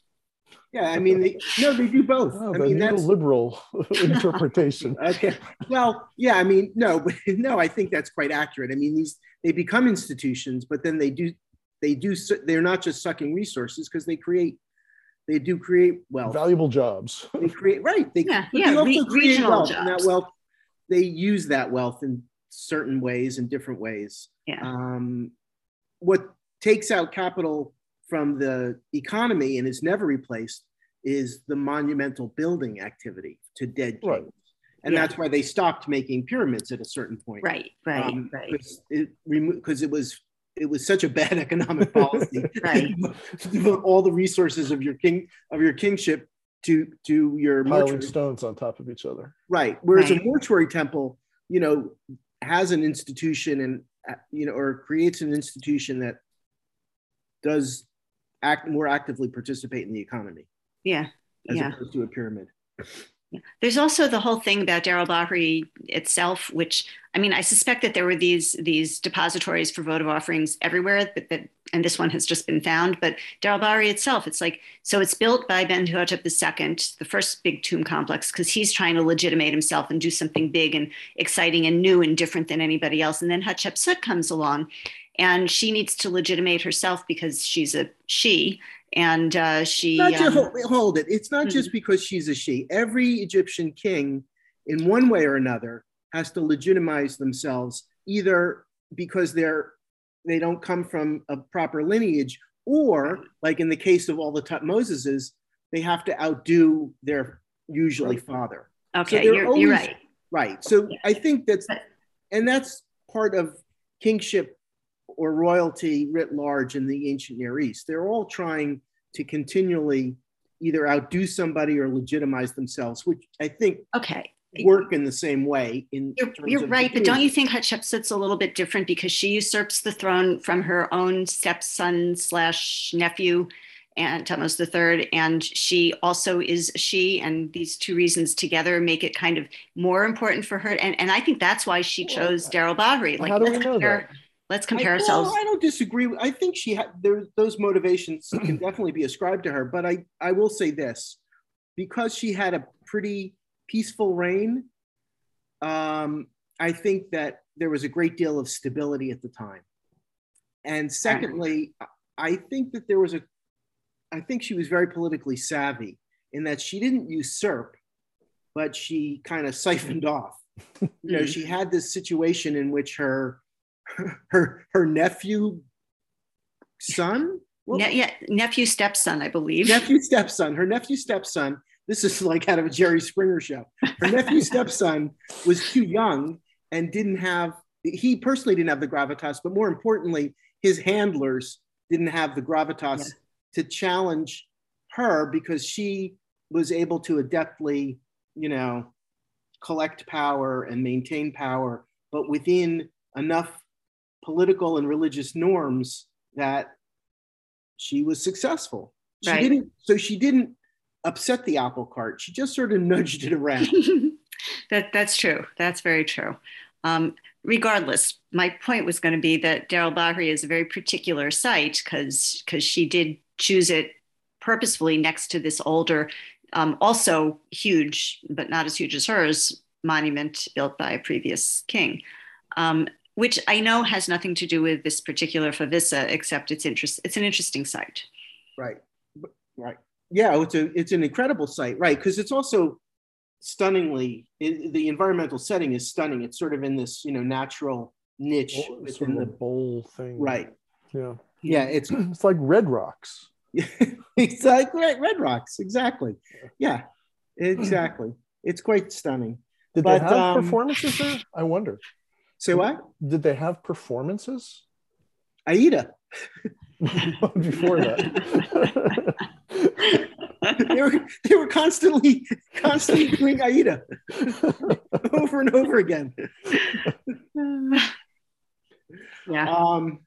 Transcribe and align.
yeah, 0.73 0.91
I 0.91 0.99
mean, 0.99 1.21
they, 1.21 1.39
no, 1.59 1.73
they 1.73 1.87
do 1.87 2.03
both. 2.03 2.35
oh, 2.37 2.55
I 2.55 2.59
the 2.59 2.65
mean, 2.65 2.79
that's 2.79 3.03
neoliberal 3.03 3.59
interpretation 4.03 4.97
okay. 5.03 5.37
Well, 5.69 6.09
yeah, 6.17 6.37
I 6.37 6.45
mean, 6.45 6.73
no, 6.75 7.01
but 7.01 7.15
no, 7.27 7.59
I 7.59 7.69
think 7.69 7.91
that's 7.91 8.11
quite 8.11 8.31
accurate. 8.31 8.71
I 8.73 8.75
mean, 8.75 8.95
these 8.95 9.17
they 9.43 9.53
become 9.53 9.89
institutions, 9.89 10.65
but 10.65 10.83
then 10.83 10.99
they 10.99 11.11
do 11.11 11.33
they 11.83 11.95
do 11.95 12.14
they're 12.45 12.62
not 12.62 12.83
just 12.83 13.03
sucking 13.03 13.35
resources 13.35 13.88
because 13.88 14.05
they 14.07 14.16
create 14.16 14.57
they 15.29 15.38
do 15.38 15.59
create 15.59 16.01
wealth. 16.11 16.33
valuable 16.33 16.69
jobs 16.69 17.27
They 17.40 17.49
create 17.49 17.83
right. 17.83 18.12
They, 18.14 18.25
Yeah, 18.25 18.47
yeah, 18.53 18.71
they 18.73 18.77
also 18.77 18.88
re- 18.90 19.05
create 19.07 19.29
regional 19.29 19.51
wealth, 19.51 19.71
and 19.71 19.88
that 19.88 20.03
wealth 20.05 20.29
they 20.88 21.03
use 21.05 21.47
that 21.49 21.71
wealth 21.71 22.03
in 22.03 22.23
certain 22.51 23.01
ways 23.01 23.38
in 23.38 23.47
different 23.47 23.79
ways. 23.81 24.29
Yeah. 24.47 24.61
Um, 24.62 25.31
what 26.01 26.33
takes 26.61 26.90
out 26.90 27.12
capital 27.12 27.75
from 28.09 28.38
the 28.40 28.81
economy 28.93 29.59
and 29.59 29.69
is 29.69 29.83
never 29.85 30.05
replaced 30.05 30.64
is 31.05 31.43
the 31.47 31.55
monumental 31.55 32.33
building 32.37 32.81
activity 32.81 33.38
to 33.57 33.66
dead 33.66 34.01
kings. 34.01 34.05
Right. 34.12 34.25
And 34.83 34.95
Yeah. 34.95 35.03
that's 35.07 35.16
why 35.16 35.29
they 35.29 35.43
stopped 35.43 35.87
making 35.87 36.27
pyramids 36.27 36.73
at 36.73 36.81
a 36.81 36.85
certain 36.85 37.19
point. 37.19 37.45
Right, 37.45 37.71
right, 37.87 38.05
Um, 38.05 38.29
right. 38.33 38.51
Because 38.51 38.83
it, 38.90 39.11
remo- 39.27 39.61
'cause 39.61 39.83
it 39.83 39.90
was 39.90 40.19
it 40.61 40.68
was 40.68 40.87
such 40.87 41.03
a 41.03 41.09
bad 41.09 41.33
economic 41.46 41.92
policy 42.01 42.44
Right. 42.62 42.94
to 43.40 43.49
devote 43.49 43.83
all 43.83 44.03
the 44.03 44.12
resources 44.12 44.70
of 44.70 44.83
your 44.83 44.94
king 44.94 45.27
of 45.51 45.61
your 45.61 45.73
kingship 45.73 46.29
to 46.64 46.87
to 47.07 47.37
your 47.38 47.64
piling 47.64 47.81
mortuary. 47.81 48.03
stones 48.03 48.44
on 48.44 48.55
top 48.55 48.79
of 48.81 48.88
each 48.88 49.05
other 49.07 49.35
Right. 49.49 49.79
Whereas 49.83 50.11
Right. 50.11 50.20
a 50.20 50.25
mortuary 50.25 50.68
temple, 50.68 51.18
you 51.49 51.59
know, 51.61 51.90
has 52.42 52.70
an 52.70 52.83
institution 52.85 53.61
and 53.62 53.83
uh, 54.09 54.14
you 54.31 54.46
know, 54.46 54.53
or 54.53 54.79
creates 54.87 55.20
an 55.23 55.33
institution 55.33 56.01
that 56.01 56.16
does 57.42 57.87
act 58.42 58.68
more 58.68 58.87
actively 58.87 59.29
participate 59.29 59.87
in 59.87 59.92
the 59.92 60.01
economy 60.01 60.46
Yeah, 60.85 61.07
as 61.49 61.57
yeah. 61.57 61.73
opposed 61.73 61.92
to 61.94 62.03
a 62.03 62.07
pyramid. 62.07 62.49
There's 63.61 63.79
also 63.79 64.09
the 64.09 64.21
whole 64.21 64.40
thing 64.40 64.61
about 64.62 64.83
Deir 64.83 64.99
el-Bahri 64.99 65.69
itself, 65.88 66.51
which 66.53 66.85
I 67.14 67.19
mean, 67.19 67.33
I 67.33 67.40
suspect 67.40 67.83
that 67.83 67.95
there 67.95 68.05
were 68.05 68.16
these 68.16 68.53
these 68.53 69.01
depositories 69.01 69.71
for 69.71 69.83
votive 69.83 70.09
offerings 70.09 70.57
everywhere, 70.62 71.11
but 71.14 71.29
that 71.29 71.49
and 71.73 71.85
this 71.85 71.99
one 71.99 72.11
has 72.11 72.27
just 72.27 72.47
been 72.47 72.61
found. 72.61 72.99
But 73.01 73.16
Deir 73.40 73.53
el-Bahri 73.53 73.88
itself, 73.88 74.27
it's 74.27 74.40
like 74.40 74.61
so 74.83 75.01
it's 75.01 75.14
built 75.14 75.47
by 75.49 75.64
Mentuhotep 75.64 76.25
II, 76.25 76.77
the 76.99 77.05
first 77.05 77.43
big 77.43 77.62
tomb 77.62 77.85
complex, 77.85 78.31
because 78.31 78.49
he's 78.49 78.73
trying 78.73 78.95
to 78.97 79.03
legitimate 79.03 79.51
himself 79.53 79.90
and 79.90 80.01
do 80.01 80.11
something 80.11 80.51
big 80.51 80.75
and 80.75 80.90
exciting 81.16 81.66
and 81.66 81.83
new 81.83 82.03
and 82.03 82.16
different 82.16 82.49
than 82.49 82.61
anybody 82.61 83.03
else. 83.03 83.23
And 83.23 83.31
then 83.31 83.43
Hatshepsut 83.43 84.03
comes 84.03 84.31
along, 84.31 84.69
and 85.18 85.51
she 85.51 85.73
needs 85.73 85.96
to 85.96 86.11
legitimate 86.11 86.62
herself 86.62 87.05
because 87.07 87.44
she's 87.44 87.75
a 87.75 87.90
she, 88.07 88.61
and 88.94 89.35
uh, 89.37 89.64
she 89.64 89.99
Not 89.99 90.12
just, 90.12 90.37
um, 90.37 90.51
hold, 90.64 90.99
it. 90.99 91.07
It's 91.09 91.31
not 91.31 91.49
just 91.49 91.73
because 91.73 92.03
she's 92.03 92.29
a 92.29 92.35
she. 92.35 92.66
Every 92.70 93.14
Egyptian 93.16 93.73
king, 93.73 94.25
in 94.66 94.87
one 94.87 95.09
way 95.09 95.25
or 95.25 95.37
another, 95.37 95.85
has 96.12 96.31
to 96.33 96.40
legitimize 96.40 97.16
themselves 97.16 97.85
either 98.07 98.64
because 98.94 99.33
they're 99.33 99.73
they 100.27 100.38
don't 100.38 100.61
come 100.61 100.85
from 100.85 101.23
a 101.29 101.37
proper 101.37 101.83
lineage, 101.83 102.38
or 102.66 103.25
like 103.42 103.61
in 103.61 103.68
the 103.68 103.77
case 103.77 104.09
of 104.09 104.18
all 104.18 104.33
the 104.33 104.42
Tutmoseses, 104.42 105.31
they 105.73 105.81
have 105.81 106.05
to 106.05 106.23
outdo 106.23 106.92
their 107.03 107.40
usually 107.68 108.16
father. 108.18 108.68
okay, 108.96 109.23
they're 109.25 109.35
you're, 109.35 109.46
always- 109.46 109.61
you're 109.62 109.70
right. 109.70 109.96
Right. 110.33 110.64
So 110.64 110.87
Yeah. 110.88 110.99
I 111.05 111.12
think 111.12 111.46
that's 111.46 111.66
and 112.31 112.46
that's 112.46 112.83
part 113.12 113.35
of 113.35 113.57
kingship 114.01 114.57
or 115.16 115.35
royalty 115.35 116.09
writ 116.11 116.35
large 116.35 116.77
in 116.77 116.87
the 116.87 117.11
ancient 117.11 117.38
Near 117.38 117.59
East. 117.61 117.87
They're 117.87 118.09
all 118.09 118.25
trying 118.25 118.81
to 119.14 119.25
continually 119.25 120.16
either 120.61 120.88
outdo 120.88 121.27
somebody 121.27 121.79
or 121.79 121.88
legitimize 121.88 122.53
themselves, 122.53 123.07
which 123.07 123.25
I 123.40 123.49
think 123.49 123.79
Okay. 123.96 124.33
work 124.62 124.92
in 124.92 125.05
the 125.05 125.12
same 125.12 125.44
way. 125.46 125.87
In 125.92 126.14
You're, 126.16 126.33
terms 126.33 126.53
you're 126.53 126.66
right, 126.66 126.92
but 126.92 127.05
don't 127.05 127.20
you 127.20 127.31
think 127.31 127.51
Hatshepsut's 127.51 128.11
a 128.11 128.16
little 128.16 128.37
bit 128.37 128.55
different 128.55 128.87
because 128.87 129.12
she 129.12 129.29
usurps 129.29 129.81
the 129.81 129.92
throne 129.92 130.38
from 130.40 130.62
her 130.62 130.92
own 130.92 131.27
stepson 131.27 132.14
slash 132.16 132.92
nephew 132.94 133.49
and 133.96 134.25
Thutmose 134.25 134.59
III, 134.59 135.12
and 135.12 135.42
she 135.42 135.92
also 136.03 136.40
is 136.40 136.70
she, 136.77 137.20
and 137.20 137.53
these 137.53 137.77
two 137.77 137.94
reasons 137.94 138.35
together 138.35 138.81
make 138.81 139.03
it 139.03 139.14
kind 139.14 139.37
of 139.37 139.46
more 139.75 140.05
important 140.05 140.44
for 140.44 140.59
her. 140.59 140.70
And, 140.70 140.99
and 141.01 141.11
I 141.11 141.20
think 141.20 141.40
that's 141.40 141.66
why 141.66 141.81
she 141.81 142.07
chose 142.07 142.49
Deir 142.49 142.66
el-Bahri. 142.66 143.18
Like, 143.18 143.33
how 143.33 143.38
do 143.38 143.51
we 143.51 143.59
know 143.59 143.79
that 143.79 144.09
let's 144.51 144.67
compare 144.67 144.91
well, 144.91 145.01
ourselves. 145.01 145.31
I 145.35 145.45
don't 145.45 145.61
disagree. 145.61 146.09
I 146.21 146.31
think 146.31 146.57
she 146.57 146.75
had 146.75 146.89
there. 147.01 147.25
Those 147.37 147.59
motivations 147.59 148.29
can 148.45 148.57
definitely 148.57 148.93
be 148.93 149.05
ascribed 149.05 149.45
to 149.45 149.53
her. 149.53 149.65
But 149.65 149.87
I, 149.87 150.05
I 150.21 150.33
will 150.33 150.51
say 150.51 150.73
this, 150.73 151.19
because 151.77 152.15
she 152.15 152.33
had 152.33 152.53
a 152.53 152.67
pretty 152.85 153.35
peaceful 153.69 154.13
reign, 154.13 154.65
um, 155.63 156.27
I 156.59 156.73
think 156.73 157.11
that 157.13 157.39
there 157.57 157.71
was 157.71 157.85
a 157.85 157.89
great 157.89 158.17
deal 158.17 158.39
of 158.39 158.49
stability 158.49 159.11
at 159.13 159.23
the 159.23 159.29
time. 159.29 159.61
And 160.65 160.93
secondly, 160.93 161.73
I 162.19 162.37
think 162.37 162.73
that 162.73 162.87
there 162.87 162.99
was 162.99 163.15
a, 163.15 163.23
I 164.13 164.21
think 164.21 164.43
she 164.43 164.55
was 164.55 164.69
very 164.69 164.89
politically 164.89 165.37
savvy 165.37 165.99
in 166.33 166.45
that 166.45 166.61
she 166.61 166.81
didn't 166.81 167.09
usurp, 167.09 167.77
but 168.55 168.75
she 168.77 169.21
kind 169.25 169.47
of 169.47 169.55
siphoned 169.55 170.05
off. 170.05 170.37
you 170.81 170.91
know, 171.03 171.25
she 171.25 171.45
had 171.45 171.71
this 171.71 171.95
situation 171.95 172.57
in 172.57 172.71
which 172.71 172.97
her, 172.97 173.41
her, 174.29 174.66
her 174.72 174.87
nephew, 174.87 175.61
son, 176.81 177.40
ne- 177.66 177.94
yeah, 177.94 178.11
nephew 178.29 178.66
stepson, 178.66 179.22
I 179.22 179.29
believe. 179.29 179.68
Nephew 179.68 180.00
stepson, 180.00 180.55
her 180.55 180.66
nephew 180.66 180.96
stepson. 180.96 181.61
This 181.88 182.05
is 182.05 182.22
like 182.22 182.48
out 182.48 182.59
of 182.59 182.66
a 182.66 182.70
Jerry 182.70 183.00
Springer 183.00 183.40
show. 183.40 183.64
Her 183.83 184.09
nephew 184.09 184.40
stepson 184.53 185.11
was 185.46 185.70
too 185.70 185.83
young 185.83 186.38
and 186.70 186.92
didn't 186.92 187.16
have. 187.16 187.55
He 187.83 188.16
personally 188.16 188.55
didn't 188.55 188.68
have 188.68 188.81
the 188.81 188.88
gravitas, 188.88 189.38
but 189.42 189.55
more 189.55 189.68
importantly, 189.68 190.35
his 190.62 190.79
handlers 190.79 191.59
didn't 191.90 192.09
have 192.09 192.35
the 192.35 192.42
gravitas 192.42 192.98
yeah. 192.98 193.05
to 193.55 193.64
challenge 193.64 194.46
her 194.92 195.26
because 195.26 195.66
she 195.66 196.14
was 196.50 196.70
able 196.72 197.00
to 197.00 197.22
adeptly, 197.22 197.98
you 198.35 198.48
know, 198.48 198.92
collect 199.61 200.07
power 200.07 200.64
and 200.64 200.83
maintain 200.83 201.33
power, 201.33 201.85
but 202.12 202.29
within 202.29 202.88
enough 203.16 203.60
political 204.25 204.79
and 204.79 204.89
religious 204.89 205.35
norms 205.35 206.07
that 206.37 206.77
she 207.77 208.03
was 208.03 208.23
successful. 208.23 208.93
She 209.25 209.31
right. 209.31 209.41
didn't 209.41 209.71
so 209.79 209.97
she 209.97 210.19
didn't 210.19 210.51
upset 211.05 211.45
the 211.45 211.59
apple 211.59 211.87
cart. 211.87 212.21
She 212.21 212.33
just 212.33 212.55
sort 212.55 212.73
of 212.73 212.81
nudged 212.83 213.25
it 213.25 213.33
around. 213.33 213.69
that 214.71 214.93
that's 214.93 215.17
true. 215.17 215.47
That's 215.57 215.81
very 215.81 216.05
true. 216.05 216.37
Um, 216.85 217.15
regardless, 217.45 218.19
my 218.33 218.51
point 218.51 218.87
was 218.87 219.01
going 219.01 219.15
to 219.15 219.21
be 219.21 219.37
that 219.39 219.69
Deir 219.69 219.83
el-Bahri 219.83 220.29
is 220.29 220.45
a 220.45 220.49
very 220.49 220.65
particular 220.65 221.31
site 221.31 221.83
because 221.85 222.43
because 222.45 222.65
she 222.65 222.87
did 222.87 223.19
choose 223.39 223.71
it 223.71 223.93
purposefully 224.41 224.97
next 224.97 225.29
to 225.29 225.39
this 225.39 225.61
older, 225.65 226.11
um, 226.53 226.77
also 226.81 227.39
huge 227.51 228.21
but 228.31 228.51
not 228.51 228.67
as 228.67 228.77
huge 228.77 228.95
as 228.95 229.07
hers 229.07 229.63
monument 229.83 230.49
built 230.55 230.77
by 230.79 230.93
a 230.93 230.99
previous 230.99 231.65
king. 231.67 232.03
Um, 232.57 232.89
which 233.14 233.38
I 233.49 233.61
know 233.61 233.83
has 233.83 234.09
nothing 234.09 234.35
to 234.37 234.46
do 234.46 234.62
with 234.62 234.83
this 234.83 235.01
particular 235.01 235.53
favissa, 235.53 236.09
except 236.09 236.51
it's 236.51 236.64
interest. 236.64 237.01
It's 237.05 237.16
an 237.16 237.25
interesting 237.25 237.64
site. 237.64 238.05
Right, 238.57 238.79
right. 239.57 239.77
Yeah, 240.11 240.40
it's 240.40 240.55
a 240.55 240.79
it's 240.79 240.92
an 240.92 241.05
incredible 241.05 241.46
site, 241.46 241.79
right? 241.79 241.96
Because 241.96 242.18
it's 242.18 242.33
also 242.33 242.81
stunningly 243.40 244.27
it, 244.38 244.73
the 244.73 244.88
environmental 244.88 245.38
setting 245.38 245.73
is 245.73 245.88
stunning. 245.88 246.23
It's 246.23 246.38
sort 246.38 246.55
of 246.55 246.64
in 246.64 246.77
this 246.77 247.05
you 247.05 247.12
know 247.12 247.23
natural 247.23 247.94
niche 248.18 248.57
oh, 248.68 248.87
sort 248.87 249.11
of 249.11 249.16
the 249.16 249.27
bowl 249.27 249.88
thing, 249.96 250.18
right? 250.18 250.53
Yeah, 250.92 251.14
yeah. 251.42 251.64
It's 251.64 251.90
it's 251.90 252.25
like 252.25 252.37
red 252.38 252.68
rocks. 252.68 253.29
it's 253.53 254.44
like 254.44 254.73
red, 254.75 255.01
red 255.01 255.18
rocks, 255.18 255.59
exactly. 255.59 256.16
Yeah, 256.59 256.83
exactly. 257.37 258.14
It's 258.42 258.61
quite 258.61 258.92
stunning. 258.92 259.38
Did 259.75 259.85
but, 259.85 259.99
they 259.99 260.05
have 260.05 260.12
um, 260.12 260.42
performances 260.42 260.99
there? 260.99 261.20
I 261.35 261.44
wonder. 261.44 261.79
Say 262.40 262.55
what? 262.55 262.81
Did 263.07 263.22
they 263.22 263.35
have 263.35 263.62
performances? 263.62 264.62
Aida. 265.46 265.90
Before 266.81 267.79
that. 267.79 268.00
they 270.70 270.81
were 270.81 271.07
they 271.24 271.37
were 271.37 271.46
constantly 271.48 272.26
constantly 272.57 273.09
doing 273.09 273.42
Aida 273.42 273.83
over 275.12 275.42
and 275.42 275.55
over 275.55 275.76
again. 275.76 276.14
yeah. 279.29 279.55
Um. 279.55 279.98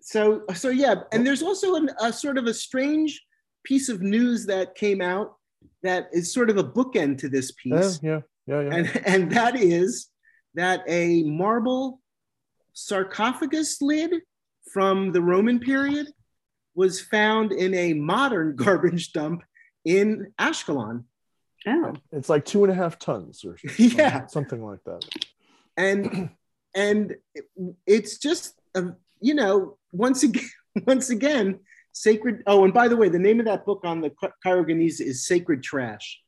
So 0.00 0.44
so 0.54 0.70
yeah, 0.70 0.94
and 1.12 1.26
there's 1.26 1.42
also 1.42 1.74
an, 1.74 1.90
a 2.00 2.14
sort 2.14 2.38
of 2.38 2.46
a 2.46 2.54
strange 2.54 3.22
piece 3.62 3.90
of 3.90 4.00
news 4.00 4.46
that 4.46 4.74
came 4.74 5.02
out 5.02 5.34
that 5.82 6.08
is 6.12 6.32
sort 6.32 6.48
of 6.48 6.56
a 6.56 6.64
bookend 6.64 7.18
to 7.18 7.28
this 7.28 7.52
piece. 7.52 8.00
Yeah, 8.02 8.20
yeah, 8.46 8.60
yeah. 8.60 8.68
yeah. 8.68 8.74
And 8.74 9.06
and 9.06 9.32
that 9.32 9.60
is 9.60 10.08
that 10.56 10.82
a 10.88 11.22
marble 11.22 12.00
sarcophagus 12.72 13.80
lid 13.80 14.12
from 14.72 15.12
the 15.12 15.22
Roman 15.22 15.60
period 15.60 16.08
was 16.74 17.00
found 17.00 17.52
in 17.52 17.72
a 17.74 17.94
modern 17.94 18.56
garbage 18.56 19.12
dump 19.12 19.42
in 19.84 20.32
Ashkelon. 20.38 21.04
Oh. 21.66 21.94
It's 22.12 22.28
like 22.28 22.44
two 22.44 22.64
and 22.64 22.72
a 22.72 22.76
half 22.76 22.98
tons 22.98 23.44
or 23.44 23.56
yeah, 23.78 24.26
something 24.26 24.64
like 24.64 24.82
that. 24.84 25.04
And 25.76 26.30
and 26.74 27.16
it's 27.86 28.18
just 28.18 28.54
a, 28.74 28.92
you 29.20 29.34
know 29.34 29.78
once 29.92 30.22
again 30.22 30.48
once 30.86 31.10
again 31.10 31.60
sacred. 31.92 32.42
Oh, 32.46 32.64
and 32.64 32.74
by 32.74 32.88
the 32.88 32.96
way, 32.96 33.08
the 33.08 33.18
name 33.18 33.40
of 33.40 33.46
that 33.46 33.64
book 33.64 33.80
on 33.84 34.00
the 34.00 34.12
Cairo 34.42 34.64
is 34.68 35.26
Sacred 35.26 35.62
Trash, 35.62 36.20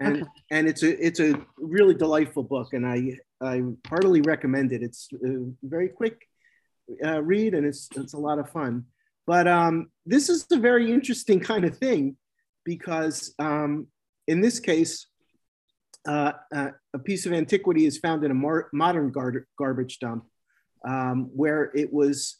and 0.00 0.22
okay. 0.22 0.30
and 0.50 0.68
it's 0.68 0.82
a 0.82 1.04
it's 1.04 1.20
a 1.20 1.34
really 1.58 1.94
delightful 1.94 2.44
book, 2.44 2.72
and 2.72 2.86
I 2.86 3.18
I 3.40 3.62
heartily 3.88 4.20
recommend 4.22 4.72
it. 4.72 4.82
It's 4.82 5.08
a 5.12 5.50
very 5.62 5.88
quick 5.88 6.26
uh, 7.04 7.22
read, 7.22 7.54
and 7.54 7.66
it's 7.66 7.88
it's 7.96 8.14
a 8.14 8.18
lot 8.18 8.38
of 8.38 8.50
fun. 8.50 8.84
But 9.26 9.48
um, 9.48 9.90
this 10.04 10.28
is 10.28 10.46
a 10.52 10.56
very 10.56 10.92
interesting 10.92 11.40
kind 11.40 11.64
of 11.64 11.76
thing 11.76 12.16
because 12.64 13.34
um, 13.38 13.88
in 14.26 14.40
this 14.40 14.60
case, 14.60 15.06
uh, 16.06 16.32
uh, 16.54 16.70
a 16.94 16.98
piece 16.98 17.26
of 17.26 17.32
antiquity 17.32 17.86
is 17.86 17.98
found 17.98 18.24
in 18.24 18.30
a 18.30 18.64
modern 18.72 19.10
gar- 19.10 19.46
garbage 19.58 19.98
dump 19.98 20.24
um, 20.86 21.30
where 21.34 21.72
it 21.74 21.92
was 21.92 22.36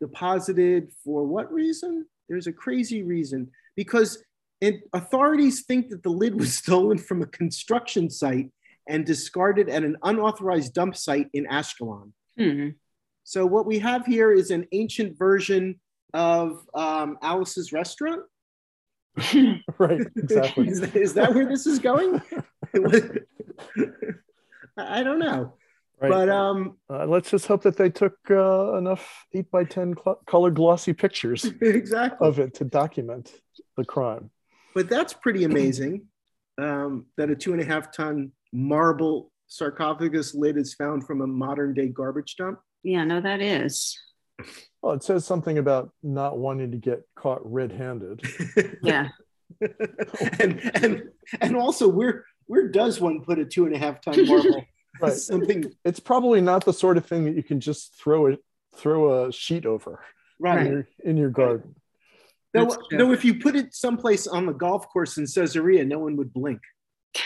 deposited 0.00 0.90
for 1.04 1.24
what 1.24 1.52
reason? 1.52 2.06
There's 2.28 2.46
a 2.46 2.52
crazy 2.52 3.02
reason 3.02 3.50
because 3.76 4.22
it, 4.60 4.82
authorities 4.92 5.64
think 5.64 5.90
that 5.90 6.02
the 6.02 6.10
lid 6.10 6.34
was 6.38 6.54
stolen 6.62 6.98
from 6.98 7.22
a 7.22 7.26
construction 7.26 8.08
site 8.08 8.50
and 8.88 9.04
discarded 9.06 9.68
at 9.68 9.84
an 9.84 9.96
unauthorized 10.02 10.74
dump 10.74 10.96
site 10.96 11.28
in 11.32 11.46
Ashkelon. 11.46 12.12
Mm-hmm. 12.38 12.70
So 13.24 13.46
what 13.46 13.66
we 13.66 13.78
have 13.78 14.04
here 14.06 14.32
is 14.32 14.50
an 14.50 14.66
ancient 14.72 15.16
version 15.16 15.80
of 16.12 16.66
um, 16.74 17.18
Alice's 17.22 17.72
restaurant. 17.72 18.22
right, 19.78 20.00
exactly. 20.16 20.68
is, 20.68 20.80
that, 20.80 20.96
is, 20.96 21.14
that 21.14 21.34
where 21.34 21.46
this 21.46 21.66
is 21.66 21.78
going? 21.78 22.20
I 24.76 25.02
don't 25.02 25.18
know. 25.18 25.54
Right. 26.00 26.10
But 26.10 26.28
um, 26.30 26.78
uh, 26.90 27.06
let's 27.06 27.30
just 27.30 27.46
hope 27.46 27.62
that 27.62 27.76
they 27.76 27.90
took 27.90 28.16
uh, 28.28 28.74
enough 28.74 29.24
eight 29.34 29.50
by 29.52 29.62
ten 29.64 29.94
cl- 29.94 30.20
color 30.26 30.50
glossy 30.50 30.92
pictures 30.92 31.44
exactly 31.60 32.26
of 32.26 32.40
it 32.40 32.54
to 32.54 32.64
document 32.64 33.30
the 33.76 33.84
crime. 33.84 34.30
But 34.74 34.88
that's 34.88 35.12
pretty 35.12 35.44
amazing 35.44 36.06
um, 36.60 37.06
that 37.18 37.30
a 37.30 37.36
two 37.36 37.52
and 37.52 37.60
a 37.62 37.64
half 37.64 37.92
ton 37.92 38.32
marble 38.52 39.30
sarcophagus 39.46 40.34
lid 40.34 40.56
is 40.56 40.74
found 40.74 41.06
from 41.06 41.20
a 41.20 41.26
modern 41.26 41.74
day 41.74 41.88
garbage 41.88 42.36
dump. 42.36 42.60
Yeah, 42.82 43.04
no, 43.04 43.20
that 43.20 43.40
is. 43.40 43.98
Well, 44.82 44.94
it 44.94 45.04
says 45.04 45.24
something 45.24 45.58
about 45.58 45.90
not 46.02 46.38
wanting 46.38 46.72
to 46.72 46.76
get 46.76 47.02
caught 47.14 47.40
red-handed. 47.44 48.22
yeah. 48.82 49.08
and 50.40 50.70
and 50.74 51.02
and 51.40 51.56
also 51.56 51.86
where 51.86 52.24
where 52.46 52.68
does 52.68 53.00
one 53.00 53.22
put 53.22 53.38
a 53.38 53.44
two 53.44 53.66
and 53.66 53.74
a 53.74 53.78
half 53.78 54.00
ton 54.00 54.26
marble? 54.26 54.64
right. 55.00 55.12
Something 55.12 55.72
it's 55.84 56.00
probably 56.00 56.40
not 56.40 56.64
the 56.64 56.72
sort 56.72 56.96
of 56.96 57.06
thing 57.06 57.24
that 57.26 57.36
you 57.36 57.42
can 57.42 57.60
just 57.60 57.94
throw 58.00 58.26
it 58.26 58.40
throw 58.74 59.26
a 59.26 59.32
sheet 59.32 59.66
over 59.66 60.00
right 60.40 60.66
in 60.66 60.72
your, 60.72 60.88
in 61.04 61.16
your 61.16 61.30
garden. 61.30 61.76
Though, 62.54 62.76
though 62.90 63.12
if 63.12 63.24
you 63.24 63.38
put 63.38 63.56
it 63.56 63.74
someplace 63.74 64.26
on 64.26 64.46
the 64.46 64.52
golf 64.52 64.88
course 64.88 65.16
in 65.16 65.26
Caesarea, 65.26 65.84
no 65.84 66.00
one 66.00 66.16
would 66.16 66.32
blink. 66.34 66.60